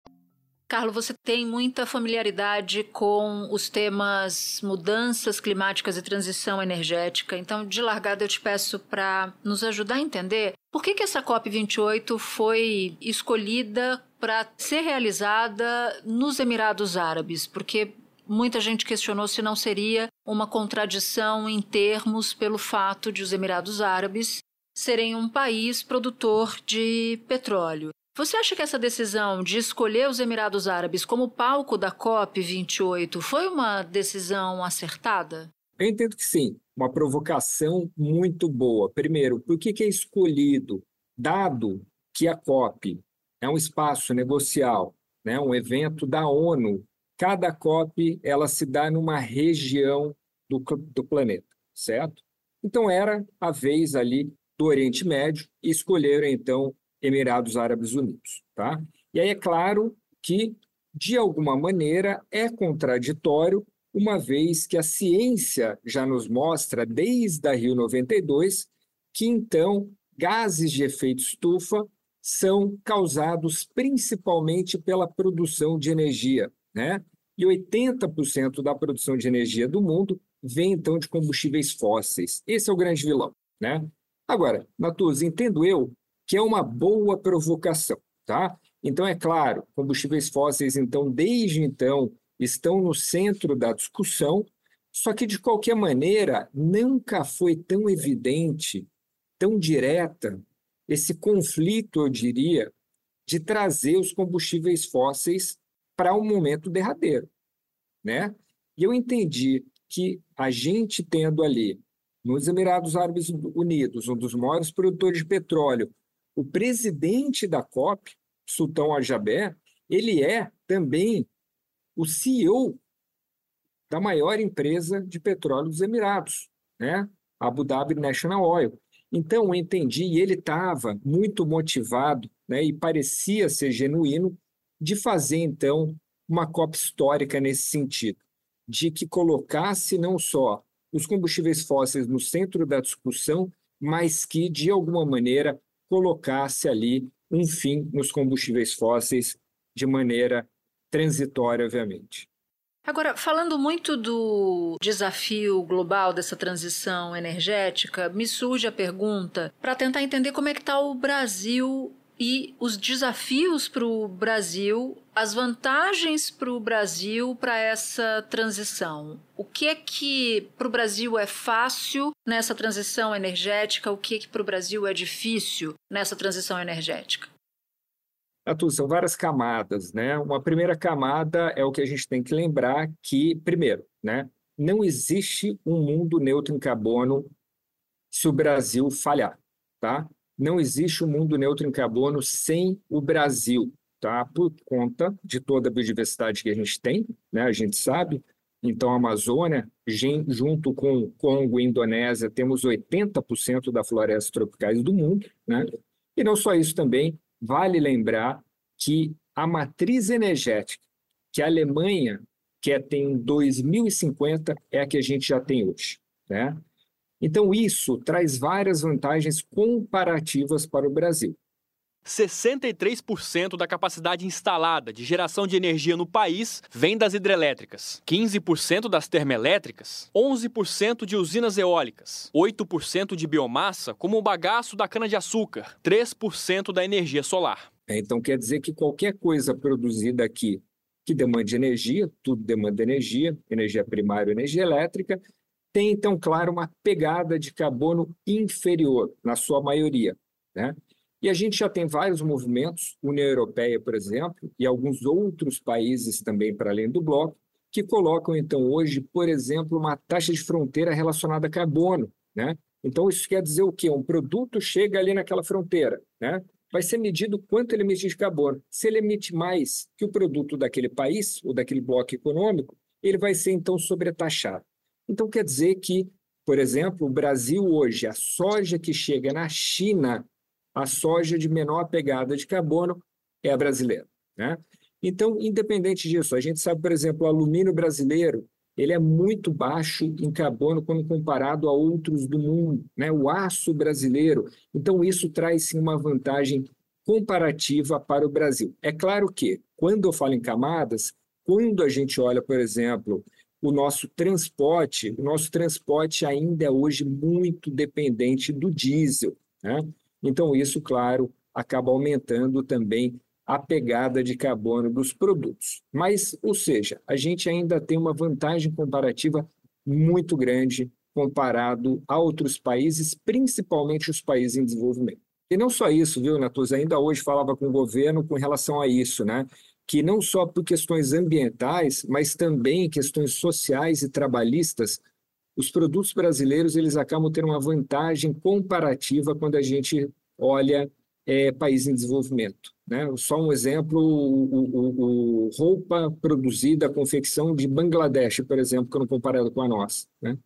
Carlos, 0.71 0.95
você 0.95 1.13
tem 1.13 1.45
muita 1.45 1.85
familiaridade 1.85 2.81
com 2.81 3.49
os 3.51 3.67
temas 3.67 4.61
mudanças 4.63 5.37
climáticas 5.41 5.97
e 5.97 6.01
transição 6.01 6.63
energética. 6.63 7.37
Então, 7.37 7.67
de 7.67 7.81
largada, 7.81 8.23
eu 8.23 8.27
te 8.29 8.39
peço 8.39 8.79
para 8.79 9.33
nos 9.43 9.65
ajudar 9.65 9.95
a 9.95 9.99
entender 9.99 10.53
por 10.71 10.81
que, 10.81 10.93
que 10.93 11.03
essa 11.03 11.21
COP28 11.21 12.17
foi 12.17 12.95
escolhida 13.01 14.01
para 14.17 14.47
ser 14.55 14.79
realizada 14.79 16.01
nos 16.05 16.39
Emirados 16.39 16.95
Árabes. 16.95 17.45
Porque 17.45 17.91
muita 18.25 18.61
gente 18.61 18.85
questionou 18.85 19.27
se 19.27 19.41
não 19.41 19.57
seria 19.57 20.07
uma 20.25 20.47
contradição 20.47 21.49
em 21.49 21.61
termos 21.61 22.33
pelo 22.33 22.57
fato 22.57 23.11
de 23.11 23.21
os 23.21 23.33
Emirados 23.33 23.81
Árabes 23.81 24.39
serem 24.73 25.15
um 25.15 25.27
país 25.27 25.83
produtor 25.83 26.55
de 26.65 27.19
petróleo. 27.27 27.89
Você 28.21 28.37
acha 28.37 28.55
que 28.55 28.61
essa 28.61 28.77
decisão 28.77 29.41
de 29.41 29.57
escolher 29.57 30.07
os 30.07 30.19
Emirados 30.19 30.67
Árabes 30.67 31.03
como 31.03 31.27
palco 31.27 31.75
da 31.75 31.91
COP28 31.91 33.19
foi 33.19 33.47
uma 33.47 33.81
decisão 33.81 34.63
acertada? 34.63 35.51
Eu 35.79 35.87
entendo 35.87 36.15
que 36.15 36.23
sim, 36.23 36.55
uma 36.77 36.87
provocação 36.87 37.91
muito 37.97 38.47
boa. 38.47 38.91
Primeiro, 38.91 39.39
por 39.39 39.57
que, 39.57 39.73
é 39.83 39.87
escolhido, 39.87 40.83
dado 41.17 41.83
que 42.13 42.27
a 42.27 42.37
COP 42.37 42.99
é 43.41 43.49
um 43.49 43.57
espaço 43.57 44.13
negocial, 44.13 44.93
né, 45.25 45.39
um 45.39 45.55
evento 45.55 46.05
da 46.05 46.27
ONU, 46.27 46.85
cada 47.17 47.51
COP 47.51 48.19
ela 48.21 48.47
se 48.47 48.67
dá 48.67 48.91
numa 48.91 49.17
região 49.17 50.15
do, 50.47 50.59
do 50.93 51.03
planeta, 51.03 51.47
certo? 51.73 52.21
Então 52.63 52.87
era 52.87 53.25
a 53.39 53.49
vez 53.49 53.95
ali 53.95 54.31
do 54.59 54.65
Oriente 54.65 55.07
Médio 55.07 55.47
e 55.63 55.71
escolheram 55.71 56.27
então 56.27 56.71
Emirados 57.01 57.57
Árabes 57.57 57.93
Unidos. 57.93 58.43
Tá? 58.55 58.81
E 59.13 59.19
aí 59.19 59.29
é 59.29 59.35
claro 59.35 59.95
que 60.21 60.55
de 60.93 61.17
alguma 61.17 61.57
maneira, 61.57 62.21
é 62.29 62.49
contraditório, 62.49 63.65
uma 63.93 64.17
vez 64.17 64.67
que 64.67 64.77
a 64.77 64.83
ciência 64.83 65.77
já 65.85 66.05
nos 66.05 66.27
mostra, 66.27 66.85
desde 66.85 67.47
a 67.47 67.53
Rio 67.53 67.75
92, 67.75 68.67
que 69.13 69.25
então 69.25 69.89
gases 70.17 70.71
de 70.71 70.83
efeito 70.83 71.21
estufa 71.21 71.85
são 72.21 72.77
causados 72.83 73.65
principalmente 73.73 74.77
pela 74.77 75.07
produção 75.07 75.77
de 75.77 75.89
energia, 75.89 76.51
né? 76.73 77.03
E 77.37 77.45
80% 77.45 78.61
da 78.61 78.75
produção 78.75 79.17
de 79.17 79.27
energia 79.27 79.67
do 79.67 79.81
mundo 79.81 80.21
vem 80.43 80.73
então 80.73 80.99
de 80.99 81.09
combustíveis 81.09 81.71
fósseis. 81.71 82.43
Esse 82.45 82.69
é 82.69 82.73
o 82.73 82.77
grande 82.77 83.03
vilão, 83.03 83.33
né? 83.59 83.85
Agora, 84.27 84.67
Natuz, 84.77 85.21
entendo 85.21 85.65
eu 85.65 85.91
que 86.31 86.37
é 86.37 86.41
uma 86.41 86.63
boa 86.63 87.17
provocação, 87.17 87.97
tá? 88.25 88.57
Então 88.81 89.05
é 89.05 89.13
claro, 89.13 89.67
combustíveis 89.75 90.29
fósseis 90.29 90.77
então 90.77 91.11
desde 91.11 91.61
então 91.61 92.09
estão 92.39 92.79
no 92.79 92.93
centro 92.93 93.53
da 93.53 93.73
discussão, 93.73 94.45
só 94.93 95.11
que 95.11 95.27
de 95.27 95.37
qualquer 95.37 95.75
maneira 95.75 96.49
nunca 96.53 97.25
foi 97.25 97.57
tão 97.57 97.89
evidente, 97.89 98.87
tão 99.37 99.59
direta 99.59 100.41
esse 100.87 101.15
conflito, 101.15 101.99
eu 101.99 102.07
diria, 102.07 102.71
de 103.27 103.37
trazer 103.37 103.97
os 103.97 104.13
combustíveis 104.13 104.85
fósseis 104.85 105.59
para 105.97 106.15
um 106.15 106.23
momento 106.23 106.69
derradeiro, 106.69 107.29
né? 108.01 108.33
E 108.77 108.83
eu 108.83 108.93
entendi 108.93 109.65
que 109.89 110.21
a 110.37 110.49
gente 110.49 111.03
tendo 111.03 111.43
ali 111.43 111.77
nos 112.23 112.47
Emirados 112.47 112.95
Árabes 112.95 113.27
Unidos, 113.53 114.07
um 114.07 114.15
dos 114.15 114.33
maiores 114.33 114.71
produtores 114.71 115.17
de 115.17 115.25
petróleo, 115.25 115.93
o 116.35 116.43
presidente 116.43 117.47
da 117.47 117.61
COP, 117.61 118.15
Sultão 118.47 118.95
Ajabé, 118.95 119.55
ele 119.89 120.23
é 120.23 120.51
também 120.67 121.27
o 121.95 122.05
CEO 122.05 122.79
da 123.89 123.99
maior 123.99 124.39
empresa 124.39 125.01
de 125.01 125.19
petróleo 125.19 125.69
dos 125.69 125.81
Emirados, 125.81 126.49
né? 126.79 127.09
Abu 127.39 127.63
Dhabi 127.63 127.95
National 127.95 128.47
Oil. 128.47 128.79
Então, 129.11 129.47
eu 129.47 129.55
entendi, 129.55 130.05
e 130.05 130.21
ele 130.21 130.35
estava 130.35 130.97
muito 131.03 131.45
motivado, 131.45 132.29
né, 132.47 132.63
e 132.63 132.71
parecia 132.71 133.49
ser 133.49 133.71
genuíno, 133.71 134.37
de 134.79 134.95
fazer, 134.95 135.37
então, 135.37 135.93
uma 136.27 136.47
COP 136.49 136.77
histórica 136.77 137.39
nesse 137.41 137.63
sentido, 137.63 138.17
de 138.65 138.89
que 138.89 139.05
colocasse 139.05 139.97
não 139.97 140.17
só 140.17 140.63
os 140.93 141.05
combustíveis 141.05 141.63
fósseis 141.63 142.07
no 142.07 142.19
centro 142.19 142.65
da 142.65 142.79
discussão, 142.79 143.51
mas 143.79 144.25
que, 144.25 144.49
de 144.49 144.69
alguma 144.69 145.05
maneira, 145.05 145.59
colocasse 145.91 146.69
ali 146.69 147.11
um 147.29 147.45
fim 147.45 147.89
nos 147.91 148.13
combustíveis 148.13 148.73
fósseis 148.73 149.37
de 149.75 149.85
maneira 149.85 150.47
transitória, 150.89 151.65
obviamente. 151.65 152.29
Agora, 152.87 153.15
falando 153.17 153.59
muito 153.59 153.97
do 153.97 154.77
desafio 154.81 155.61
global 155.63 156.13
dessa 156.13 156.35
transição 156.35 157.13
energética, 157.13 158.07
me 158.07 158.25
surge 158.25 158.65
a 158.65 158.71
pergunta 158.71 159.53
para 159.61 159.75
tentar 159.75 160.01
entender 160.01 160.31
como 160.31 160.47
é 160.47 160.53
que 160.53 160.61
está 160.61 160.79
o 160.79 160.95
Brasil 160.95 161.93
e 162.23 162.53
os 162.59 162.77
desafios 162.77 163.67
para 163.67 163.83
o 163.83 164.07
Brasil, 164.07 164.95
as 165.15 165.33
vantagens 165.33 166.29
para 166.29 166.53
o 166.53 166.59
Brasil 166.59 167.35
para 167.35 167.57
essa 167.57 168.21
transição. 168.29 169.19
O 169.35 169.43
que 169.43 169.67
é 169.67 169.73
que 169.73 170.47
para 170.55 170.67
o 170.67 170.69
Brasil 170.69 171.17
é 171.17 171.25
fácil 171.25 172.11
nessa 172.23 172.53
transição 172.53 173.15
energética? 173.15 173.89
O 173.89 173.97
que 173.97 174.17
é 174.17 174.19
que 174.19 174.27
para 174.27 174.43
o 174.43 174.45
Brasil 174.45 174.85
é 174.85 174.93
difícil 174.93 175.73
nessa 175.91 176.15
transição 176.15 176.61
energética? 176.61 177.27
Arthur, 178.45 178.69
são 178.69 178.87
várias 178.87 179.15
camadas, 179.15 179.91
né? 179.91 180.15
Uma 180.19 180.39
primeira 180.39 180.77
camada 180.77 181.51
é 181.57 181.65
o 181.65 181.71
que 181.71 181.81
a 181.81 181.85
gente 181.87 182.07
tem 182.07 182.21
que 182.21 182.35
lembrar 182.35 182.87
que, 183.01 183.35
primeiro, 183.37 183.83
né, 184.03 184.29
não 184.55 184.83
existe 184.83 185.59
um 185.65 185.81
mundo 185.81 186.19
neutro 186.19 186.55
em 186.55 186.59
carbono 186.59 187.25
se 188.13 188.27
o 188.27 188.31
Brasil 188.31 188.91
falhar, 188.91 189.39
tá? 189.79 190.07
Não 190.41 190.59
existe 190.59 191.03
um 191.03 191.07
mundo 191.07 191.37
neutro 191.37 191.67
em 191.67 191.71
carbono 191.71 192.21
sem 192.21 192.79
o 192.89 192.99
Brasil, 192.99 193.71
tá? 193.99 194.25
Por 194.25 194.51
conta 194.65 195.13
de 195.23 195.39
toda 195.39 195.69
a 195.69 195.71
biodiversidade 195.71 196.41
que 196.41 196.49
a 196.49 196.55
gente 196.55 196.81
tem, 196.81 197.05
né? 197.31 197.43
A 197.43 197.51
gente 197.51 197.77
sabe. 197.77 198.23
Então, 198.63 198.91
a 198.91 198.95
Amazônia, 198.95 199.67
junto 200.27 200.73
com 200.73 201.11
Congo 201.17 201.59
e 201.59 201.63
Indonésia, 201.63 202.29
temos 202.29 202.63
80% 202.63 203.71
da 203.71 203.83
floresta 203.83 204.31
tropicais 204.31 204.83
do 204.83 204.93
mundo, 204.93 205.29
né? 205.47 205.65
E 206.17 206.23
não 206.23 206.35
só 206.35 206.53
isso 206.53 206.75
também, 206.75 207.17
Vale 207.41 207.79
lembrar 207.79 208.43
que 208.77 209.15
a 209.35 209.47
matriz 209.47 210.11
energética 210.11 210.85
que 211.33 211.41
a 211.41 211.47
Alemanha 211.47 212.21
quer 212.61 212.79
ter 212.87 212.97
em 212.97 213.17
2050 213.17 214.53
é 214.69 214.81
a 214.81 214.87
que 214.87 214.97
a 214.97 215.01
gente 215.01 215.27
já 215.27 215.39
tem 215.39 215.67
hoje. 215.67 215.97
Né? 216.29 216.55
Então, 217.21 217.53
isso 217.53 217.97
traz 217.99 218.37
várias 218.37 218.81
vantagens 218.81 219.41
comparativas 219.41 220.65
para 220.65 220.87
o 220.87 220.91
Brasil. 220.91 221.35
63% 222.05 223.55
da 223.55 223.67
capacidade 223.67 224.25
instalada 224.25 224.91
de 224.91 225.03
geração 225.03 225.45
de 225.45 225.55
energia 225.55 225.95
no 225.95 226.05
país 226.05 226.63
vem 226.71 226.97
das 226.97 227.13
hidrelétricas, 227.13 228.01
15% 228.07 228.89
das 228.89 229.07
termoelétricas, 229.07 230.09
11% 230.15 231.05
de 231.05 231.15
usinas 231.15 231.57
eólicas, 231.57 232.31
8% 232.33 233.15
de 233.15 233.27
biomassa, 233.27 233.93
como 233.93 234.17
o 234.17 234.21
bagaço 234.21 234.75
da 234.75 234.87
cana-de-açúcar, 234.87 235.77
3% 235.83 236.73
da 236.73 236.83
energia 236.83 237.21
solar. 237.21 237.71
É, 237.87 237.99
então 237.99 238.19
quer 238.19 238.37
dizer 238.37 238.61
que 238.61 238.73
qualquer 238.73 239.15
coisa 239.17 239.53
produzida 239.53 240.23
aqui 240.23 240.61
que 241.05 241.13
demande 241.15 241.55
energia, 241.55 242.09
tudo 242.21 242.43
demanda 242.43 242.83
energia, 242.83 243.37
energia 243.49 243.83
primária, 243.83 244.31
energia 244.31 244.61
elétrica, 244.61 245.19
tem 245.71 245.91
então, 245.91 246.17
claro, 246.19 246.51
uma 246.51 246.69
pegada 246.83 247.39
de 247.39 247.53
carbono 247.53 248.15
inferior, 248.25 249.13
na 249.23 249.35
sua 249.35 249.61
maioria. 249.61 250.15
Né? 250.55 250.75
E 251.21 251.29
a 251.29 251.33
gente 251.33 251.57
já 251.57 251.69
tem 251.69 251.85
vários 251.85 252.21
movimentos, 252.21 252.97
União 253.01 253.27
Europeia, 253.27 253.79
por 253.79 253.95
exemplo, 253.95 254.51
e 254.57 254.65
alguns 254.65 255.05
outros 255.05 255.59
países 255.59 256.21
também 256.21 256.55
para 256.55 256.71
além 256.71 256.89
do 256.89 257.01
bloco, 257.01 257.37
que 257.71 257.83
colocam 257.83 258.35
então 258.35 258.69
hoje, 258.69 258.99
por 258.99 259.29
exemplo, 259.29 259.77
uma 259.77 259.95
taxa 259.95 260.33
de 260.33 260.43
fronteira 260.43 260.93
relacionada 260.93 261.47
a 261.47 261.49
carbono, 261.49 262.11
né? 262.35 262.57
Então 262.83 263.07
isso 263.07 263.29
quer 263.29 263.41
dizer 263.41 263.61
o 263.61 263.71
quê? 263.71 263.89
Um 263.89 264.03
produto 264.03 264.59
chega 264.59 264.99
ali 264.99 265.13
naquela 265.13 265.43
fronteira, 265.43 266.01
né? 266.19 266.43
Vai 266.71 266.81
ser 266.81 266.97
medido 266.97 267.37
quanto 267.37 267.73
ele 267.73 267.83
emite 267.83 268.07
de 268.07 268.17
carbono. 268.17 268.61
Se 268.69 268.87
ele 268.87 268.97
emite 268.97 269.33
mais 269.33 269.87
que 269.97 270.05
o 270.05 270.09
produto 270.09 270.57
daquele 270.57 270.89
país 270.89 271.41
ou 271.43 271.53
daquele 271.53 271.81
bloco 271.81 272.15
econômico, 272.15 272.75
ele 273.03 273.17
vai 273.17 273.33
ser 273.35 273.51
então 273.51 273.77
sobretaxado. 273.77 274.65
Então 275.11 275.29
quer 275.29 275.43
dizer 275.43 275.75
que, 275.75 276.09
por 276.45 276.57
exemplo, 276.57 277.05
o 277.05 277.09
Brasil 277.09 277.65
hoje, 277.65 278.07
a 278.07 278.13
soja 278.13 278.79
que 278.79 278.93
chega 278.93 279.33
na 279.33 279.49
China 279.49 280.25
a 280.73 280.85
soja 280.85 281.37
de 281.37 281.49
menor 281.49 281.89
pegada 281.89 282.33
de 282.37 282.47
carbono 282.47 283.03
é 283.43 283.51
a 283.51 283.57
brasileira. 283.57 284.07
Né? 284.37 284.57
Então, 285.03 285.37
independente 285.37 286.07
disso, 286.07 286.33
a 286.33 286.39
gente 286.39 286.61
sabe, 286.61 286.81
por 286.81 286.93
exemplo, 286.93 287.25
o 287.25 287.29
alumínio 287.29 287.73
brasileiro 287.73 288.47
ele 288.77 288.93
é 288.93 288.99
muito 288.99 289.51
baixo 289.51 290.05
em 290.05 290.31
carbono 290.31 290.81
quando 290.81 291.05
comparado 291.05 291.67
a 291.67 291.73
outros 291.73 292.25
do 292.25 292.39
mundo, 292.39 292.85
né? 292.95 293.11
o 293.11 293.29
aço 293.29 293.73
brasileiro. 293.73 294.45
Então, 294.73 295.03
isso 295.03 295.29
traz 295.29 295.67
sim 295.67 295.77
uma 295.77 295.97
vantagem 295.97 296.63
comparativa 297.05 297.99
para 297.99 298.25
o 298.25 298.29
Brasil. 298.29 298.73
É 298.81 298.93
claro 298.93 299.27
que, 299.27 299.59
quando 299.75 300.07
eu 300.07 300.13
falo 300.13 300.33
em 300.33 300.39
camadas, 300.39 301.11
quando 301.43 301.83
a 301.83 301.89
gente 301.89 302.21
olha, 302.21 302.41
por 302.41 302.57
exemplo, 302.59 303.25
o 303.61 303.71
nosso 303.71 304.07
transporte, 304.07 305.13
o 305.17 305.23
nosso 305.23 305.51
transporte 305.51 306.25
ainda 306.25 306.65
é 306.65 306.71
hoje 306.71 307.05
muito 307.05 307.69
dependente 307.69 308.51
do 308.51 308.71
diesel. 308.71 309.35
Né? 309.63 309.85
Então, 310.23 310.55
isso, 310.55 310.81
claro, 310.81 311.31
acaba 311.53 311.91
aumentando 311.91 312.63
também 312.63 313.19
a 313.45 313.59
pegada 313.59 314.23
de 314.23 314.35
carbono 314.35 314.89
dos 314.89 315.13
produtos. 315.13 315.81
Mas, 315.91 316.37
ou 316.41 316.55
seja, 316.55 317.01
a 317.05 317.15
gente 317.15 317.49
ainda 317.49 317.79
tem 317.79 317.97
uma 317.97 318.13
vantagem 318.13 318.71
comparativa 318.71 319.47
muito 319.85 320.37
grande 320.37 320.91
comparado 321.13 322.01
a 322.07 322.17
outros 322.17 322.57
países, 322.57 323.13
principalmente 323.13 324.09
os 324.09 324.21
países 324.21 324.57
em 324.57 324.63
desenvolvimento. 324.63 325.19
E 325.49 325.57
não 325.57 325.69
só 325.69 325.89
isso, 325.89 326.21
viu, 326.21 326.39
Natus? 326.39 326.71
Ainda 326.71 326.97
hoje 326.97 327.21
falava 327.21 327.57
com 327.57 327.67
o 327.67 327.71
governo 327.71 328.23
com 328.23 328.35
relação 328.35 328.79
a 328.79 328.87
isso, 328.87 329.25
né? 329.25 329.45
Que 329.87 330.01
não 330.01 330.21
só 330.21 330.45
por 330.45 330.63
questões 330.63 331.13
ambientais, 331.13 332.05
mas 332.07 332.35
também 332.35 332.89
questões 332.89 333.35
sociais 333.35 334.01
e 334.01 334.09
trabalhistas, 334.09 335.01
os 335.55 335.69
produtos 335.69 336.13
brasileiros 336.13 336.75
eles 336.75 336.95
acabam 336.95 337.31
tendo 337.31 337.47
uma 337.47 337.59
vantagem 337.59 338.33
comparativa 338.33 339.35
quando 339.35 339.55
a 339.55 339.61
gente 339.61 340.09
olha 340.37 340.89
é, 341.25 341.51
país 341.51 341.87
em 341.87 341.93
desenvolvimento. 341.93 342.71
Né? 342.87 343.07
Só 343.15 343.37
um 343.37 343.51
exemplo, 343.51 343.99
o, 343.99 344.43
o, 344.53 345.45
o, 345.45 345.49
roupa 345.57 346.11
produzida, 346.21 346.87
a 346.87 346.93
confecção 346.93 347.55
de 347.55 347.67
Bangladesh, 347.67 348.41
por 348.41 348.57
exemplo, 348.59 348.87
quando 348.89 349.07
comparado 349.07 349.51
com 349.51 349.61
a 349.61 349.67
nossa. 349.67 350.07
Né? 350.21 350.37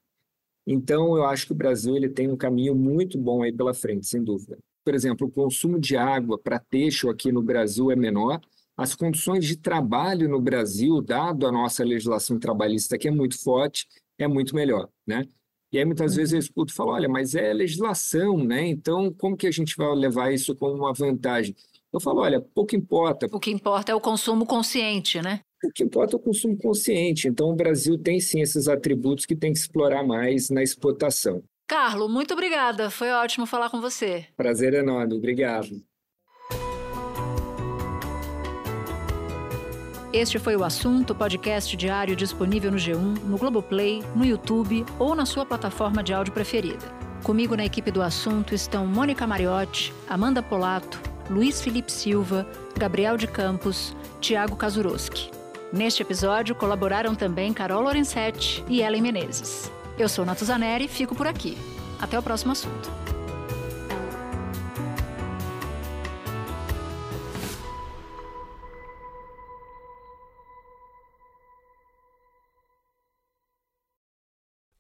Então, 0.68 1.16
eu 1.16 1.26
acho 1.26 1.48
que 1.48 1.54
o 1.54 1.56
Brasil 1.56 1.96
ele 1.96 2.10
tem 2.10 2.30
um 2.30 2.38
caminho 2.38 2.76
muito 2.76 3.18
bom 3.18 3.44
aí 3.44 3.52
pela 3.52 3.74
frente, 3.74 4.08
sem 4.08 4.24
dúvida. 4.24 4.58
Por 4.84 4.94
exemplo, 4.94 5.28
o 5.28 5.32
consumo 5.32 5.80
de 5.80 5.96
água 5.96 6.38
para 6.38 6.60
texto 6.60 7.10
aqui 7.10 7.32
no 7.32 7.42
Brasil 7.42 7.92
é 7.92 7.96
menor, 7.96 8.40
as 8.78 8.94
condições 8.94 9.46
de 9.46 9.58
trabalho 9.58 10.28
no 10.28 10.42
Brasil, 10.42 11.02
dado 11.02 11.48
a 11.48 11.52
nossa 11.52 11.84
legislação 11.84 12.38
trabalhista 12.38 12.98
que 12.98 13.08
é 13.08 13.12
muito 13.12 13.42
forte, 13.42 13.88
é 14.18 14.28
muito 14.28 14.56
melhor, 14.56 14.90
né? 15.08 15.26
E 15.72 15.78
aí 15.78 15.86
muitas 15.86 16.16
vezes 16.16 16.34
eu 16.34 16.40
escuto 16.40 16.72
e 16.72 16.76
falo, 16.76 16.92
olha, 16.92 17.10
mas 17.10 17.36
é 17.36 17.52
legislação, 17.54 18.38
né? 18.38 18.66
Então 18.68 19.14
como 19.14 19.36
que 19.36 19.48
a 19.48 19.52
gente 19.52 19.76
vai 19.76 19.94
levar 19.96 20.34
isso 20.34 20.56
como 20.56 20.74
uma 20.74 20.94
vantagem? 20.94 21.56
Eu 21.92 22.00
falo, 22.00 22.22
olha, 22.22 22.42
pouco 22.42 22.76
importa. 22.76 23.28
O 23.32 23.40
que 23.40 23.52
importa 23.52 23.92
é 23.92 23.96
o 23.96 24.02
consumo 24.02 24.46
consciente, 24.46 25.22
né? 25.22 25.40
O 25.64 25.72
que 25.72 25.84
importa 25.84 26.16
é 26.16 26.18
o 26.18 26.22
consumo 26.22 26.58
consciente. 26.58 27.28
Então 27.28 27.50
o 27.50 27.56
Brasil 27.56 27.98
tem 27.98 28.20
sim 28.20 28.42
esses 28.42 28.68
atributos 28.68 29.26
que 29.26 29.36
tem 29.36 29.54
que 29.54 29.60
explorar 29.60 30.04
mais 30.04 30.50
na 30.50 30.62
exportação. 30.62 31.42
Carlo, 31.68 32.08
muito 32.08 32.34
obrigada. 32.34 32.92
Foi 32.92 33.10
ótimo 33.12 33.46
falar 33.46 33.70
com 33.70 33.82
você. 33.82 34.28
Prazer 34.36 34.74
enorme. 34.74 35.16
Obrigado. 35.16 35.82
Este 40.16 40.40
foi 40.40 40.56
o 40.56 40.64
assunto, 40.64 41.14
podcast 41.14 41.76
diário 41.76 42.16
disponível 42.16 42.72
no 42.72 42.78
G1, 42.78 43.22
no 43.26 43.38
Globoplay, 43.38 44.02
no 44.16 44.24
YouTube 44.24 44.86
ou 44.98 45.14
na 45.14 45.26
sua 45.26 45.46
plataforma 45.46 46.02
de 46.02 46.14
áudio 46.14 46.32
preferida. 46.32 46.86
Comigo 47.22 47.54
na 47.54 47.66
equipe 47.66 47.92
do 47.92 48.02
assunto 48.02 48.56
estão 48.56 48.88
Mônica 48.88 49.28
Mariotti, 49.28 49.94
Amanda 50.08 50.42
Polato, 50.42 51.02
Luiz 51.30 51.62
Felipe 51.62 51.92
Silva, 51.92 52.48
Gabriel 52.78 53.18
de 53.18 53.28
Campos, 53.28 53.94
Tiago 54.22 54.56
Kazuroski. 54.56 55.30
Neste 55.74 56.02
episódio 56.02 56.56
colaboraram 56.56 57.14
também 57.14 57.52
Carol 57.52 57.84
Lorenzetti 57.84 58.64
e 58.70 58.82
Ellen 58.82 59.02
Menezes. 59.02 59.70
Eu 60.00 60.08
sou 60.08 60.24
Natuzaneri 60.26 60.86
e 60.86 60.88
fico 60.88 61.14
por 61.14 61.28
aqui. 61.28 61.58
Até 62.00 62.18
o 62.18 62.24
próximo 62.24 62.54
assunto. 62.54 63.05